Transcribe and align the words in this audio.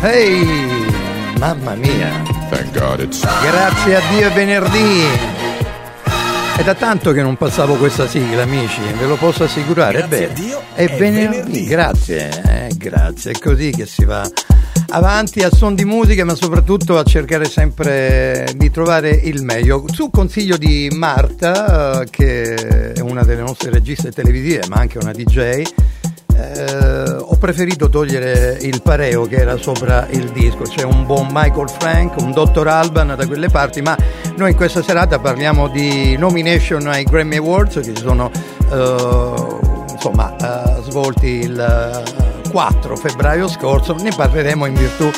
Ehi, 0.00 0.86
mamma 1.38 1.74
mia. 1.74 2.22
Thank 2.50 2.72
God 2.72 3.00
it's 3.00 3.20
Grazie 3.42 3.96
a 3.96 4.00
Dio 4.10 4.28
è 4.28 4.32
venerdì. 4.32 5.02
È 6.56 6.62
da 6.62 6.74
tanto 6.74 7.12
che 7.12 7.22
non 7.22 7.36
passavo 7.36 7.74
questa 7.74 8.06
sigla, 8.06 8.42
amici, 8.42 8.80
ve 8.98 9.06
lo 9.06 9.16
posso 9.16 9.44
assicurare. 9.44 10.06
Grazie 10.06 10.18
Beh, 10.18 10.24
a 10.24 10.34
Dio, 10.34 10.62
è, 10.74 10.84
è 10.84 10.96
venerdì. 10.96 11.36
venerdì. 11.36 11.64
Grazie, 11.64 12.42
eh, 12.46 12.74
grazie. 12.76 13.32
È 13.32 13.38
così 13.38 13.70
che 13.70 13.86
si 13.86 14.04
va 14.04 14.28
avanti 14.90 15.42
a 15.42 15.50
son 15.50 15.74
di 15.74 15.84
musica, 15.84 16.24
ma 16.24 16.34
soprattutto 16.34 16.96
a 16.96 17.02
cercare 17.02 17.44
sempre 17.46 18.48
di 18.54 18.70
trovare 18.70 19.10
il 19.10 19.42
meglio. 19.42 19.84
Su 19.92 20.10
consiglio 20.10 20.56
di 20.56 20.88
Marta, 20.94 22.02
eh, 22.02 22.06
che 22.08 22.92
è 22.94 23.00
una 23.00 23.22
delle 23.24 23.42
nostre 23.42 23.70
registe 23.70 24.12
televisive, 24.12 24.62
ma 24.68 24.76
anche 24.76 24.98
una 24.98 25.12
DJ. 25.12 25.62
Eh, 26.38 27.16
ho 27.18 27.36
preferito 27.36 27.88
togliere 27.88 28.58
il 28.60 28.80
pareo 28.80 29.26
che 29.26 29.36
era 29.36 29.56
sopra 29.56 30.06
il 30.10 30.30
disco, 30.30 30.62
c'è 30.62 30.84
un 30.84 31.04
buon 31.04 31.26
Michael 31.30 31.68
Frank, 31.68 32.20
un 32.20 32.30
Dr. 32.30 32.66
Alban 32.68 33.14
da 33.16 33.26
quelle 33.26 33.48
parti, 33.48 33.82
ma 33.82 33.96
noi 34.36 34.50
in 34.50 34.56
questa 34.56 34.82
serata 34.82 35.18
parliamo 35.18 35.68
di 35.68 36.16
nomination 36.16 36.86
ai 36.86 37.02
Grammy 37.02 37.36
Awards 37.36 37.76
che 37.76 37.92
si 37.94 37.96
sono 37.96 38.30
eh, 38.70 39.56
insomma, 39.90 40.36
eh, 40.36 40.82
svolti 40.82 41.26
il 41.26 41.58
eh, 41.58 42.50
4 42.50 42.96
febbraio 42.96 43.48
scorso, 43.48 43.94
ne 43.94 44.10
parleremo 44.14 44.66
in 44.66 44.74
virtù 44.74 45.10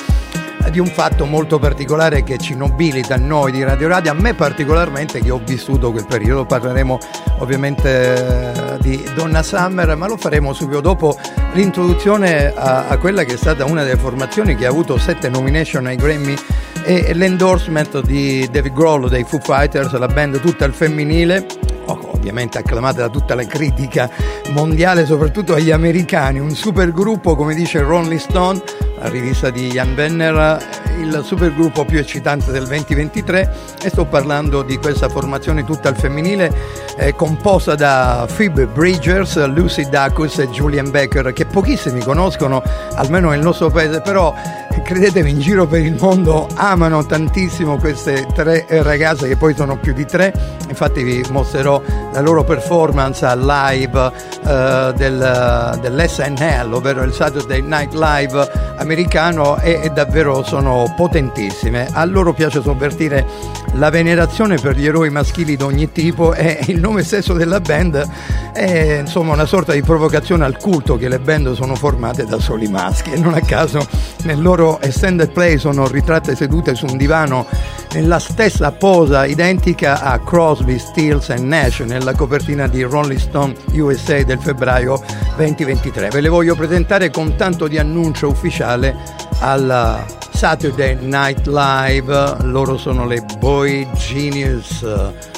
di 0.71 0.79
un 0.79 0.87
fatto 0.87 1.25
molto 1.25 1.59
particolare 1.59 2.23
che 2.23 2.39
ci 2.39 2.55
nobilita 2.55 3.15
a 3.15 3.19
noi 3.19 3.53
di 3.53 3.63
Radio 3.63 3.89
Radio, 3.89 4.11
a 4.11 4.15
me 4.15 4.35
particolarmente 4.35 5.21
che 5.21 5.31
ho 5.31 5.41
vissuto 5.45 5.91
quel 5.91 6.07
periodo, 6.07 6.45
parleremo 6.45 6.99
ovviamente 7.39 8.75
eh, 8.75 8.79
di 8.81 9.03
Donna 9.15 9.43
Summer, 9.43 9.97
ma 9.97 10.07
lo 10.07 10.17
faremo 10.17 10.53
subito 10.53 10.81
dopo 10.81 11.19
l'introduzione 11.53 12.53
a, 12.55 12.89
a 12.89 12.99
quella 12.99 13.25
che 13.25 13.35
è 13.35 13.37
stata 13.37 13.65
una 13.65 13.83
delle 13.83 13.97
formazioni 13.97 14.55
che 14.55 14.67
ha 14.67 14.69
avuto 14.69 14.99
sette 14.99 15.29
nomination 15.29 15.87
ai 15.87 15.97
Grammy 15.97 16.37
e 16.85 17.13
l'endorsement 17.15 18.01
di 18.01 18.49
David 18.51 18.73
Grohl 18.73 19.09
dei 19.09 19.25
Foo 19.25 19.41
Fighters, 19.41 19.93
la 19.93 20.07
band 20.07 20.41
tutta 20.41 20.65
al 20.65 20.73
femminile, 20.73 21.47
ovviamente 21.87 22.59
acclamata 22.59 23.01
da 23.01 23.09
tutta 23.09 23.35
la 23.35 23.45
critica 23.45 24.11
mondiale, 24.53 25.05
soprattutto 25.05 25.55
agli 25.55 25.71
americani, 25.71 26.39
un 26.39 26.51
supergruppo 26.51 27.37
come 27.37 27.55
dice 27.55 27.81
Rolling 27.81 28.19
Stone, 28.19 28.63
la 29.01 29.09
rivista 29.09 29.49
di 29.49 29.69
Jan 29.69 29.95
Benner, 29.95 30.59
il 30.99 31.23
supergruppo 31.25 31.87
più 31.87 31.99
eccitante 31.99 32.53
del 32.53 32.67
2023 32.67 33.55
e 33.83 33.89
sto 33.89 34.05
parlando 34.05 34.63
di 34.63 34.77
questa 34.77 35.09
formazione 35.09 35.65
tutta 35.65 35.89
al 35.89 35.97
femminile 35.97 36.53
eh, 36.99 37.15
composta 37.15 37.75
da 37.75 38.29
Phoebe 38.35 38.67
Bridgers, 38.67 39.43
Lucy 39.47 39.89
Dacus 39.89 40.39
e 40.39 40.49
Julian 40.51 40.91
Becker 40.91 41.33
che 41.33 41.47
pochissimi 41.47 42.01
conoscono, 42.01 42.63
almeno 42.95 43.31
nel 43.31 43.41
nostro 43.41 43.71
paese, 43.71 44.03
però 44.03 44.35
credetemi 44.83 45.31
in 45.31 45.41
giro 45.41 45.67
per 45.67 45.81
il 45.81 45.97
mondo 45.99 46.49
amano 46.55 47.05
tantissimo 47.05 47.79
queste 47.79 48.27
tre 48.35 48.67
ragazze 48.69 49.29
che 49.29 49.37
poi 49.37 49.55
sono 49.55 49.79
più 49.79 49.95
di 49.95 50.05
tre, 50.05 50.33
infatti 50.69 51.03
vi 51.03 51.25
mostrerò 51.31 51.81
la 52.13 52.21
loro 52.21 52.45
performance 52.45 53.27
live 53.37 54.13
eh, 54.45 54.93
del, 54.97 55.79
dell'SNL, 55.81 56.73
ovvero 56.73 57.03
il 57.03 57.13
Saturday 57.13 57.61
Night 57.61 57.93
Live 57.93 58.75
americano 58.77 59.59
e, 59.59 59.81
e 59.83 59.91
davvero 59.91 60.43
sono 60.43 60.93
potentissime. 60.97 61.89
A 61.93 62.05
loro 62.05 62.33
piace 62.33 62.63
sovvertire 62.63 63.27
la 63.75 63.91
venerazione 63.91 64.57
per 64.57 64.77
gli 64.77 64.87
eroi 64.87 65.11
maschili 65.11 65.57
di 65.57 65.63
ogni 65.63 65.93
tipo 65.93 66.35
e 66.35 66.59
il 66.67 66.81
nome 66.81 67.03
stesso 67.03 67.35
della 67.35 67.61
band 67.61 68.09
è 68.53 68.99
insomma 69.01 69.33
una 69.33 69.47
sorta 69.47 69.73
di 69.73 69.83
provocazione 69.83 70.45
al 70.45 70.57
culto 70.59 70.97
che 70.97 71.09
le 71.09 71.19
band 71.19 71.53
sono 71.53 71.75
formate 71.75 72.25
da 72.25 72.39
soli 72.41 72.69
maschi 72.69 73.13
e 73.13 73.19
non 73.19 73.35
a 73.35 73.41
caso 73.41 73.87
nel 74.25 74.43
loro 74.43 74.81
extended 74.81 75.31
play 75.31 75.59
sono 75.59 75.87
ritratte 75.87 76.35
sedute 76.35 76.75
su 76.75 76.87
un 76.87 76.97
divano 76.97 77.47
nella 77.93 78.19
stessa 78.19 78.71
posa 78.73 79.25
identica 79.25 80.01
a 80.03 80.19
Crosby, 80.21 80.79
Stills 80.79 81.31
e 81.31 81.39
Nash 81.39 81.81
nella 81.81 82.15
copertina 82.15 82.67
di 82.69 82.83
Rolling 82.83 83.19
Stone 83.19 83.55
USA 83.73 84.23
del 84.23 84.39
febbraio 84.39 85.03
2023. 85.37 86.09
Ve 86.11 86.21
le 86.21 86.29
voglio 86.29 86.55
presentare 86.55 87.11
con 87.11 87.35
tanto 87.37 87.67
di 87.67 87.79
annuncio 87.79 88.29
ufficiale 88.29 88.97
alla 89.41 90.05
Saturday 90.41 90.97
Night 91.03 91.47
Live. 91.47 92.39
Loro 92.45 92.79
sono 92.79 93.05
le 93.05 93.23
Boy 93.41 93.87
Genius. 93.95 94.81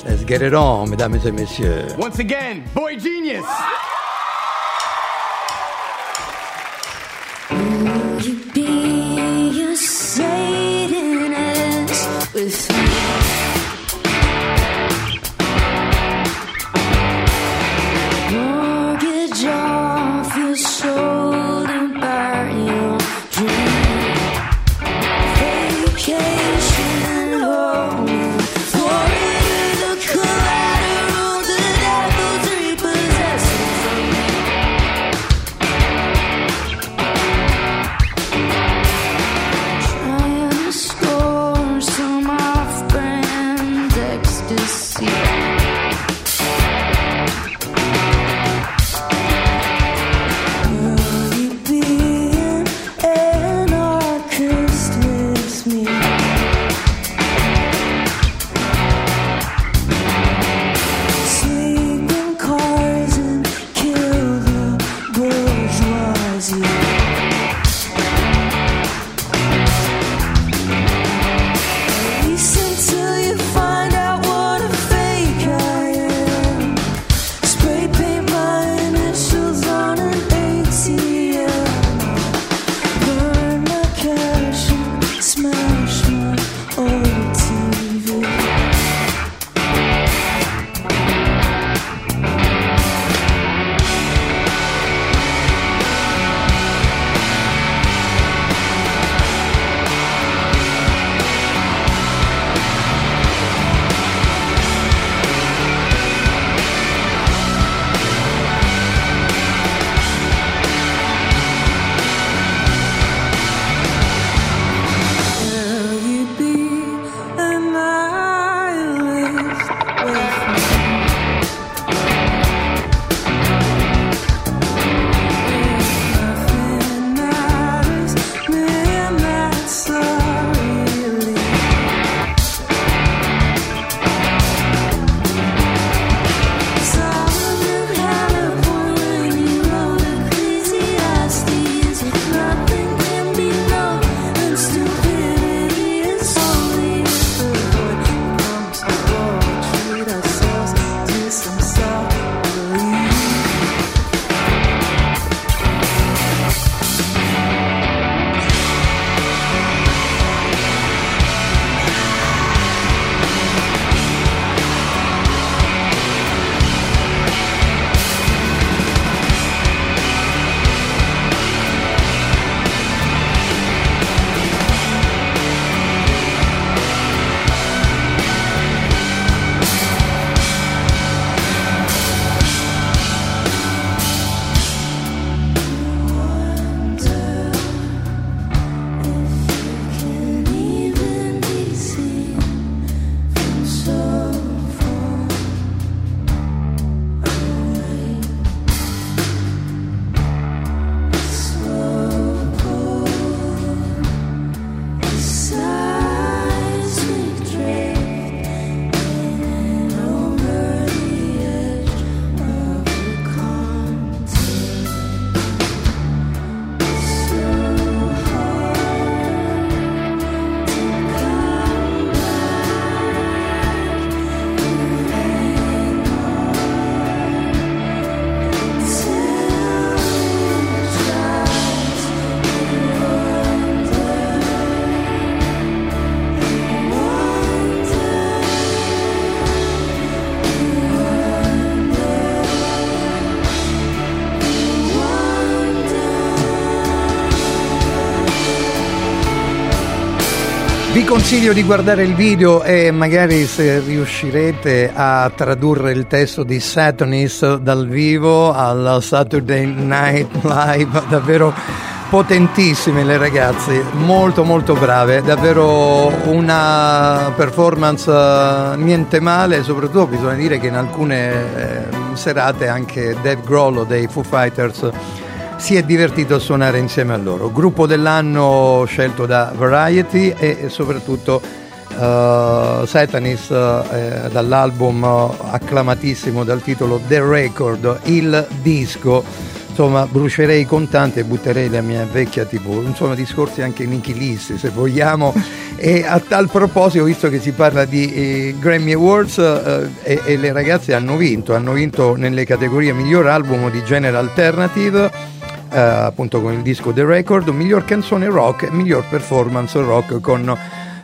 Let's 0.04 0.24
get 0.24 0.42
it 0.42 0.54
on, 0.54 0.90
mesdames 0.90 1.24
et 1.26 1.32
messieurs. 1.32 1.92
Once 1.98 2.20
again, 2.20 2.62
Boy 2.72 2.96
Genius. 2.96 3.44
Consiglio 251.12 251.52
di 251.52 251.62
guardare 251.62 252.04
il 252.04 252.14
video 252.14 252.62
e 252.62 252.90
magari 252.90 253.44
se 253.44 253.80
riuscirete 253.80 254.90
a 254.94 255.30
tradurre 255.34 255.92
il 255.92 256.06
testo 256.06 256.42
di 256.42 256.58
Satanis 256.58 257.56
dal 257.56 257.86
vivo 257.86 258.50
al 258.50 258.96
Saturday 259.02 259.66
Night 259.66 260.42
Live, 260.42 261.02
davvero 261.10 261.52
potentissime 262.08 263.04
le 263.04 263.18
ragazze, 263.18 263.84
molto 263.92 264.42
molto 264.42 264.72
brave, 264.72 265.20
davvero 265.20 266.06
una 266.30 267.30
performance 267.36 268.10
eh, 268.10 268.76
niente 268.76 269.20
male, 269.20 269.62
soprattutto 269.62 270.06
bisogna 270.06 270.36
dire 270.36 270.58
che 270.58 270.68
in 270.68 270.76
alcune 270.76 271.30
eh, 271.30 272.16
serate 272.16 272.68
anche 272.68 273.14
Dave 273.20 273.42
Grollo 273.44 273.84
dei 273.84 274.08
Foo 274.08 274.22
Fighters 274.22 274.88
si 275.62 275.76
è 275.76 275.84
divertito 275.84 276.34
a 276.34 276.38
suonare 276.40 276.80
insieme 276.80 277.14
a 277.14 277.16
loro. 277.16 277.52
Gruppo 277.52 277.86
dell'anno 277.86 278.82
scelto 278.84 279.26
da 279.26 279.52
Variety 279.56 280.34
e 280.36 280.64
soprattutto 280.66 281.40
uh, 281.40 282.84
Satanis 282.84 283.48
uh, 283.50 284.28
dall'album 284.28 285.04
acclamatissimo 285.04 286.42
dal 286.42 286.60
titolo 286.62 287.00
The 287.06 287.24
Record, 287.24 288.00
il 288.06 288.44
disco. 288.60 289.22
Insomma 289.68 290.04
brucerei 290.04 290.66
contanti 290.66 291.20
e 291.20 291.24
butterei 291.24 291.70
la 291.70 291.80
mia 291.80 292.06
vecchia 292.10 292.44
tv 292.44 292.82
insomma 292.84 293.14
discorsi 293.14 293.62
anche 293.62 293.86
nichilisti 293.86 294.58
se 294.58 294.68
vogliamo. 294.68 295.32
E 295.84 296.04
a 296.06 296.20
tal 296.20 296.48
proposito 296.48 297.02
visto 297.02 297.28
che 297.28 297.40
si 297.40 297.50
parla 297.50 297.84
di 297.84 298.14
eh, 298.14 298.54
Grammy 298.56 298.92
Awards 298.92 299.38
eh, 299.38 299.88
e, 300.04 300.20
e, 300.26 300.36
le 300.36 300.52
ragazze 300.52 300.94
hanno 300.94 301.16
vinto 301.16 301.56
hanno 301.56 301.72
vinto 301.72 302.14
nelle 302.14 302.44
categorie 302.44 302.92
miglior 302.92 303.26
album 303.26 303.68
di 303.68 303.82
genere 303.82 304.16
alternative 304.16 305.10
eh, 305.72 305.78
appunto 305.78 306.40
con 306.40 306.52
il 306.52 306.62
disco 306.62 306.92
The 306.92 307.04
Record 307.04 307.48
miglior 307.48 307.84
canzone 307.84 308.26
rock 308.26 308.70
miglior 308.70 309.04
performance 309.08 309.80
rock 309.80 310.20
con 310.20 310.56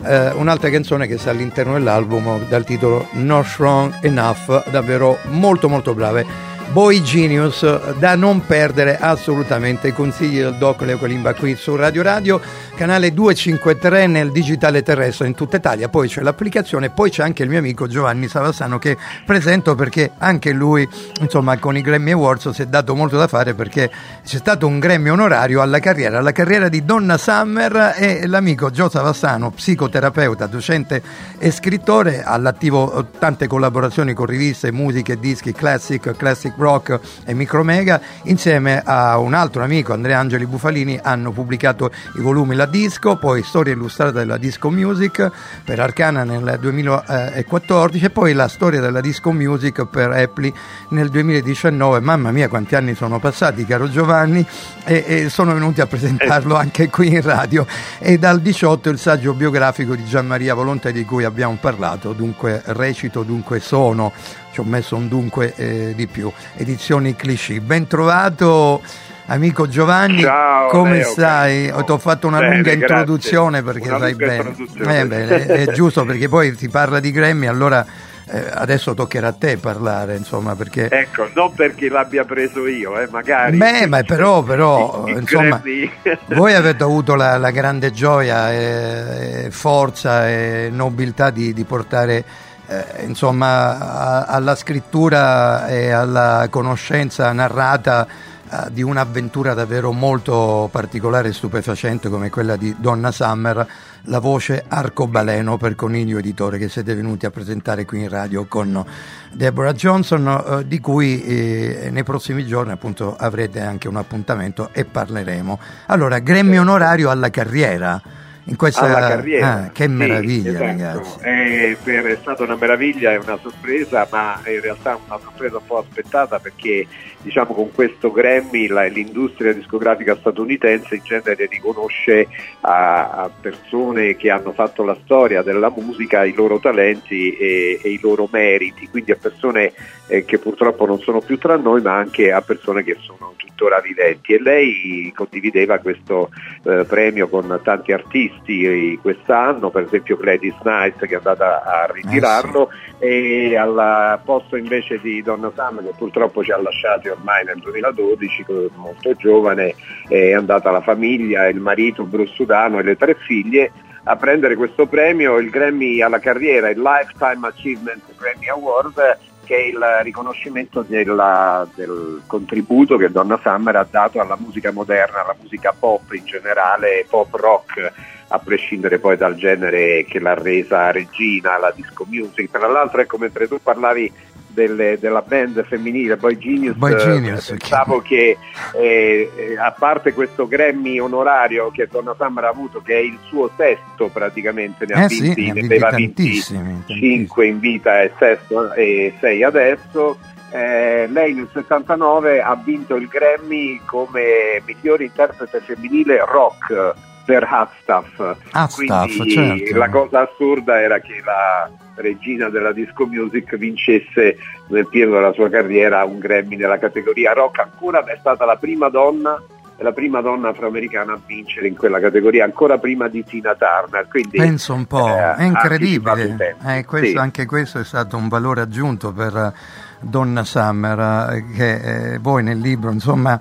eh, 0.04 0.30
un'altra 0.32 0.70
canzone 0.70 1.06
che 1.06 1.18
sta 1.18 1.30
all'interno 1.30 1.72
dell'album 1.72 2.46
dal 2.48 2.64
titolo 2.64 3.06
Not 3.12 3.44
Strong 3.46 3.98
Enough 4.02 4.68
davvero 4.70 5.18
molto 5.30 5.68
molto 5.68 5.94
brave 5.94 6.56
Boy 6.70 7.02
Genius 7.02 7.94
da 7.94 8.14
non 8.14 8.44
perdere 8.44 8.98
assolutamente. 8.98 9.94
Consigli 9.94 10.38
del 10.38 10.56
Doc 10.58 10.82
Leo 10.82 10.98
Colimba 10.98 11.32
qui 11.32 11.56
su 11.56 11.74
Radio 11.74 12.02
Radio, 12.02 12.40
canale 12.76 13.14
253 13.14 14.06
nel 14.06 14.30
digitale 14.30 14.82
terrestre 14.82 15.26
in 15.26 15.34
tutta 15.34 15.56
Italia. 15.56 15.88
Poi 15.88 16.08
c'è 16.08 16.20
l'applicazione, 16.20 16.90
poi 16.90 17.10
c'è 17.10 17.22
anche 17.22 17.42
il 17.42 17.48
mio 17.48 17.58
amico 17.58 17.86
Giovanni 17.86 18.28
Savassano 18.28 18.78
che 18.78 18.98
presento 19.24 19.74
perché 19.74 20.10
anche 20.18 20.52
lui, 20.52 20.86
insomma, 21.20 21.58
con 21.58 21.74
i 21.76 21.80
Grammy 21.80 22.12
Awards 22.12 22.50
si 22.50 22.62
è 22.62 22.66
dato 22.66 22.94
molto 22.94 23.16
da 23.16 23.28
fare 23.28 23.54
perché 23.54 23.90
c'è 24.22 24.36
stato 24.36 24.66
un 24.66 24.78
Grammy 24.78 25.08
onorario 25.08 25.62
alla 25.62 25.80
carriera, 25.80 26.18
alla 26.18 26.32
carriera 26.32 26.68
di 26.68 26.84
Donna 26.84 27.16
Summer 27.16 27.94
e 27.96 28.26
l'amico 28.26 28.70
Gio 28.70 28.90
Savassano, 28.90 29.50
psicoterapeuta, 29.50 30.46
docente 30.46 31.02
e 31.38 31.50
scrittore, 31.50 32.22
all'attivo 32.22 33.08
tante 33.18 33.46
collaborazioni 33.46 34.12
con 34.12 34.26
riviste, 34.26 34.70
musiche, 34.70 35.18
dischi, 35.18 35.52
classic, 35.52 36.14
classic 36.14 36.56
rock 36.58 37.00
e 37.24 37.34
Micromega, 37.34 38.00
insieme 38.24 38.82
a 38.84 39.18
un 39.18 39.34
altro 39.34 39.62
amico, 39.62 39.92
Andrea 39.92 40.18
Angeli 40.18 40.46
Bufalini, 40.46 40.98
hanno 41.00 41.30
pubblicato 41.30 41.90
i 42.16 42.20
volumi 42.20 42.54
La 42.54 42.66
Disco, 42.66 43.16
poi 43.16 43.42
Storia 43.42 43.72
illustrata 43.72 44.18
della 44.18 44.36
Disco 44.36 44.70
Music 44.70 45.30
per 45.64 45.80
Arcana 45.80 46.24
nel 46.24 46.58
2014 46.60 48.04
e 48.04 48.10
poi 48.10 48.32
la 48.32 48.48
storia 48.48 48.80
della 48.80 49.00
Disco 49.00 49.32
Music 49.32 49.86
per 49.86 50.10
Apple 50.10 50.52
nel 50.90 51.08
2019. 51.08 52.00
Mamma 52.00 52.30
mia 52.32 52.48
quanti 52.48 52.74
anni 52.74 52.94
sono 52.94 53.18
passati, 53.18 53.64
caro 53.64 53.88
Giovanni, 53.88 54.44
e, 54.84 55.04
e 55.06 55.28
sono 55.28 55.52
venuti 55.54 55.80
a 55.80 55.86
presentarlo 55.86 56.56
Eh. 56.56 56.60
anche 56.60 56.88
qui 56.88 57.08
in 57.08 57.22
radio. 57.22 57.66
E 57.98 58.18
dal 58.18 58.40
18 58.40 58.88
il 58.90 58.98
saggio 58.98 59.34
biografico 59.34 59.94
di 59.94 60.04
Gian 60.04 60.26
Maria 60.26 60.54
Volonté 60.54 60.92
di 60.92 61.04
cui 61.04 61.24
abbiamo 61.24 61.56
parlato, 61.60 62.12
dunque 62.12 62.62
recito, 62.66 63.22
dunque 63.22 63.60
sono 63.60 64.12
ci 64.52 64.60
ho 64.60 64.64
messo 64.64 64.96
un 64.96 65.08
dunque 65.08 65.52
eh, 65.56 65.92
di 65.94 66.06
più. 66.06 66.30
Edizioni 66.56 67.14
cliché. 67.16 67.60
Ben 67.60 67.86
trovato 67.86 68.82
amico 69.26 69.68
Giovanni, 69.68 70.22
Ciao, 70.22 70.68
come 70.68 70.98
Leo, 70.98 71.08
stai? 71.10 71.54
carissimo. 71.66 71.84
Ti 71.84 71.92
ho 71.92 71.98
fatto 71.98 72.26
una 72.26 72.38
Bene, 72.40 72.54
lunga 72.54 72.74
grazie. 72.74 72.86
introduzione 72.96 73.62
perché 73.62 73.88
Una 73.88 73.98
sai 73.98 74.14
bene. 74.14 74.54
Eh, 74.78 75.06
beh, 75.06 75.26
è, 75.26 75.46
è 75.66 75.72
giusto 75.72 76.04
perché 76.04 76.28
poi 76.28 76.54
si 76.56 76.68
parla 76.68 76.98
di 77.00 77.10
Grammy, 77.10 77.46
allora 77.46 77.84
eh, 78.30 78.44
adesso 78.54 78.92
toccherà 78.94 79.28
a 79.28 79.32
te 79.32 79.56
parlare, 79.58 80.16
insomma, 80.16 80.54
perché 80.54 80.88
Ecco, 80.90 81.28
non 81.34 81.52
perché 81.54 81.88
l'abbia 81.88 82.24
preso 82.24 82.66
io, 82.66 82.98
eh, 83.00 83.08
magari. 83.10 83.56
Beh, 83.56 83.86
ma 83.86 84.02
però, 84.02 84.42
però 84.42 85.04
I- 85.06 85.10
i 85.12 85.14
insomma, 85.14 85.60
Grammy- 85.62 85.90
voi 86.36 86.54
avete 86.54 86.82
avuto 86.82 87.14
la, 87.14 87.36
la 87.38 87.50
grande 87.50 87.90
gioia 87.90 88.50
e, 88.52 89.44
e 89.46 89.50
forza 89.50 90.28
e 90.28 90.68
nobiltà 90.72 91.30
di, 91.30 91.52
di 91.54 91.64
portare 91.64 92.24
eh, 92.68 93.04
insomma, 93.04 94.26
alla 94.26 94.54
scrittura 94.54 95.66
e 95.68 95.90
alla 95.90 96.46
conoscenza 96.50 97.32
narrata 97.32 98.06
eh, 98.50 98.72
di 98.72 98.82
un'avventura 98.82 99.54
davvero 99.54 99.92
molto 99.92 100.68
particolare 100.70 101.28
e 101.28 101.32
stupefacente 101.32 102.08
come 102.08 102.30
quella 102.30 102.56
di 102.56 102.74
Donna 102.78 103.10
Summer, 103.10 103.66
la 104.02 104.18
voce 104.20 104.64
arcobaleno 104.68 105.56
per 105.56 105.74
Coniglio 105.74 106.18
Editore 106.18 106.58
che 106.58 106.68
siete 106.68 106.94
venuti 106.94 107.26
a 107.26 107.30
presentare 107.30 107.84
qui 107.84 108.00
in 108.00 108.08
radio 108.08 108.44
con 108.46 108.84
Deborah 109.32 109.72
Johnson, 109.72 110.26
eh, 110.28 110.66
di 110.66 110.78
cui 110.78 111.22
eh, 111.22 111.88
nei 111.90 112.04
prossimi 112.04 112.46
giorni 112.46 112.72
appunto 112.72 113.16
avrete 113.16 113.60
anche 113.60 113.88
un 113.88 113.96
appuntamento 113.96 114.68
e 114.72 114.84
parleremo. 114.84 115.58
Allora, 115.86 116.18
Grammy 116.18 116.58
onorario 116.58 117.10
alla 117.10 117.30
carriera. 117.30 118.26
In 118.48 118.56
questa, 118.56 118.80
alla 118.82 119.08
carriera. 119.08 119.52
Ah, 119.52 119.70
che 119.70 119.84
Sì, 119.84 119.90
meraviglia, 119.90 120.50
esatto. 120.50 120.64
ragazzi. 120.64 121.18
È, 121.20 121.76
per- 121.82 122.04
è 122.06 122.18
stata 122.20 122.42
una 122.44 122.56
meraviglia, 122.56 123.12
è 123.12 123.18
una 123.18 123.38
sorpresa, 123.42 124.08
ma 124.10 124.40
in 124.46 124.60
realtà 124.62 124.98
una 125.06 125.18
sorpresa 125.22 125.58
un 125.58 125.66
po' 125.66 125.78
aspettata 125.78 126.38
perché 126.38 126.86
diciamo 127.22 127.54
con 127.54 127.72
questo 127.72 128.10
Grammy 128.10 128.66
la- 128.68 128.84
l'industria 128.84 129.52
discografica 129.52 130.16
statunitense 130.16 130.96
in 130.96 131.02
genere 131.02 131.46
riconosce 131.46 132.28
a, 132.60 133.10
a 133.10 133.30
persone 133.40 134.16
che 134.16 134.30
hanno 134.30 134.52
fatto 134.52 134.84
la 134.84 134.96
storia 135.04 135.42
della 135.42 135.72
musica 135.74 136.24
i 136.24 136.34
loro 136.34 136.58
talenti 136.58 137.36
e, 137.36 137.80
e 137.82 137.88
i 137.90 137.98
loro 138.00 138.28
meriti, 138.30 138.88
quindi 138.88 139.12
a 139.12 139.18
persone 139.20 139.72
eh, 140.08 140.24
che 140.24 140.38
purtroppo 140.38 140.86
non 140.86 140.98
sono 141.00 141.20
più 141.20 141.38
tra 141.38 141.56
noi, 141.56 141.82
ma 141.82 141.94
anche 141.94 142.32
a 142.32 142.40
persone 142.40 142.82
che 142.82 142.96
sono 143.00 143.34
tuttora 143.36 143.80
viventi. 143.80 144.34
E 144.34 144.40
lei 144.40 145.12
condivideva 145.14 145.78
questo 145.78 146.30
eh, 146.64 146.84
premio 146.88 147.28
con 147.28 147.60
tanti 147.62 147.92
artisti 147.92 148.64
eh, 148.64 148.98
quest'anno, 149.00 149.70
per 149.70 149.84
esempio 149.84 150.16
Gladys 150.16 150.56
Knight 150.60 151.06
che 151.06 151.14
è 151.14 151.16
andata 151.16 151.62
a 151.64 151.90
ritirarlo 151.92 152.70
e 152.98 153.56
al 153.56 154.20
posto 154.24 154.56
invece 154.56 154.98
di 155.00 155.22
Donna 155.22 155.52
Summer 155.54 155.84
che 155.84 155.92
purtroppo 155.96 156.42
ci 156.42 156.50
ha 156.52 156.60
lasciati 156.60 157.07
ormai 157.10 157.44
nel 157.44 157.58
2012, 157.58 158.44
co- 158.44 158.70
molto 158.76 159.14
giovane, 159.14 159.74
è 160.08 160.32
andata 160.32 160.70
la 160.70 160.80
famiglia, 160.80 161.48
il 161.48 161.60
marito 161.60 162.04
Bruce 162.04 162.34
Sudano 162.34 162.78
e 162.78 162.82
le 162.82 162.96
tre 162.96 163.14
figlie 163.14 163.70
a 164.04 164.16
prendere 164.16 164.56
questo 164.56 164.86
premio, 164.86 165.36
il 165.36 165.50
Grammy 165.50 166.00
alla 166.00 166.18
carriera, 166.18 166.70
il 166.70 166.80
Lifetime 166.80 167.46
Achievement 167.46 168.02
Grammy 168.16 168.48
Award 168.48 169.18
che 169.48 169.56
è 169.56 169.60
il 169.60 169.82
riconoscimento 170.02 170.82
della- 170.82 171.66
del 171.74 172.20
contributo 172.26 172.98
che 172.98 173.10
Donna 173.10 173.40
Summer 173.42 173.76
ha 173.76 173.86
dato 173.90 174.20
alla 174.20 174.36
musica 174.38 174.70
moderna, 174.72 175.22
alla 175.22 175.36
musica 175.40 175.74
pop 175.76 176.12
in 176.12 176.26
generale, 176.26 177.06
pop 177.08 177.32
rock, 177.32 177.92
a 178.28 178.38
prescindere 178.38 178.98
poi 178.98 179.16
dal 179.16 179.36
genere 179.36 180.04
che 180.04 180.20
l'ha 180.20 180.34
resa 180.34 180.90
regina, 180.90 181.56
la 181.56 181.72
disco 181.74 182.04
music. 182.06 182.50
Tra 182.50 182.68
l'altro, 182.68 183.00
ecco, 183.00 183.16
mentre 183.16 183.48
tu 183.48 183.58
parlavi 183.62 184.12
delle- 184.48 184.98
della 184.98 185.22
band 185.22 185.64
femminile 185.64 186.16
Boy 186.16 186.36
Genius, 186.38 186.74
Boy 186.76 186.92
eh, 186.94 186.96
Genius, 186.96 187.48
pensavo 187.50 188.00
che 188.00 188.36
eh, 188.74 189.30
eh, 189.36 189.58
a 189.58 189.72
parte 189.78 190.12
questo 190.12 190.48
Grammy 190.48 190.98
onorario 190.98 191.70
che 191.70 191.86
Donna 191.90 192.14
Summer 192.18 192.44
ha 192.44 192.48
avuto, 192.48 192.80
che 192.82 192.94
è 192.94 192.98
il 193.00 193.18
suo 193.28 193.50
sesto 193.56 194.08
praticamente, 194.08 194.84
ne 194.86 194.94
ha 194.94 195.04
Eh 195.04 195.08
sì, 195.08 195.20
vinti, 195.20 195.44
ne 195.44 195.50
ha 195.50 195.54
ne 195.54 195.60
aveva 195.60 195.90
vinti 195.90 196.22
tantissimi, 196.24 196.62
tantissimi. 196.86 197.16
5 197.18 197.46
in 197.46 197.58
vita 197.60 198.02
e, 198.02 198.12
sesto, 198.18 198.72
e 198.74 199.14
6 199.20 199.42
adesso. 199.42 200.18
Eh, 200.50 201.06
lei 201.10 201.34
nel 201.34 201.48
79 201.52 202.40
ha 202.40 202.54
vinto 202.56 202.96
il 202.96 203.06
Grammy 203.06 203.80
come 203.84 204.62
miglior 204.64 205.02
interprete 205.02 205.60
femminile 205.60 206.24
rock 206.24 206.94
per 207.28 207.46
Stuff, 207.82 208.74
Quindi 208.74 209.30
certo. 209.30 209.76
la 209.76 209.90
cosa 209.90 210.22
assurda 210.22 210.80
era 210.80 210.98
che 210.98 211.20
la 211.22 211.70
regina 211.96 212.48
della 212.48 212.72
disco 212.72 213.04
music 213.06 213.54
vincesse 213.56 214.38
nel 214.68 214.88
pieno 214.88 215.12
della 215.12 215.32
sua 215.34 215.50
carriera 215.50 216.04
un 216.04 216.18
Grammy 216.18 216.56
nella 216.56 216.78
categoria 216.78 217.34
rock. 217.34 217.58
Ancora 217.58 218.02
è 218.02 218.16
stata 218.18 218.46
la 218.46 218.56
prima 218.56 218.88
donna 218.88 219.38
la 219.80 219.92
prima 219.92 220.20
donna 220.20 220.48
afroamericana 220.48 221.12
a 221.12 221.20
vincere 221.24 221.68
in 221.68 221.76
quella 221.76 222.00
categoria, 222.00 222.42
ancora 222.44 222.78
prima 222.78 223.06
di 223.08 223.22
Tina 223.22 223.54
Turner. 223.54 224.08
Quindi, 224.08 224.36
Penso 224.38 224.74
un 224.74 224.86
po', 224.86 225.06
eh, 225.06 225.34
è 225.36 225.42
incredibile. 225.44 226.56
Eh, 226.66 226.84
questo- 226.84 227.06
Sì. 227.10 227.16
Anche 227.16 227.46
questo 227.46 227.78
è 227.78 227.84
stato 227.84 228.16
un 228.16 228.26
valore 228.26 228.62
aggiunto 228.62 229.12
per 229.12 229.52
Donna 230.00 230.42
Summer, 230.42 231.32
eh, 231.32 231.44
che 231.54 231.74
eh, 232.14 232.18
voi 232.18 232.42
nel 232.42 232.58
libro 232.58 232.90
insomma 232.90 233.38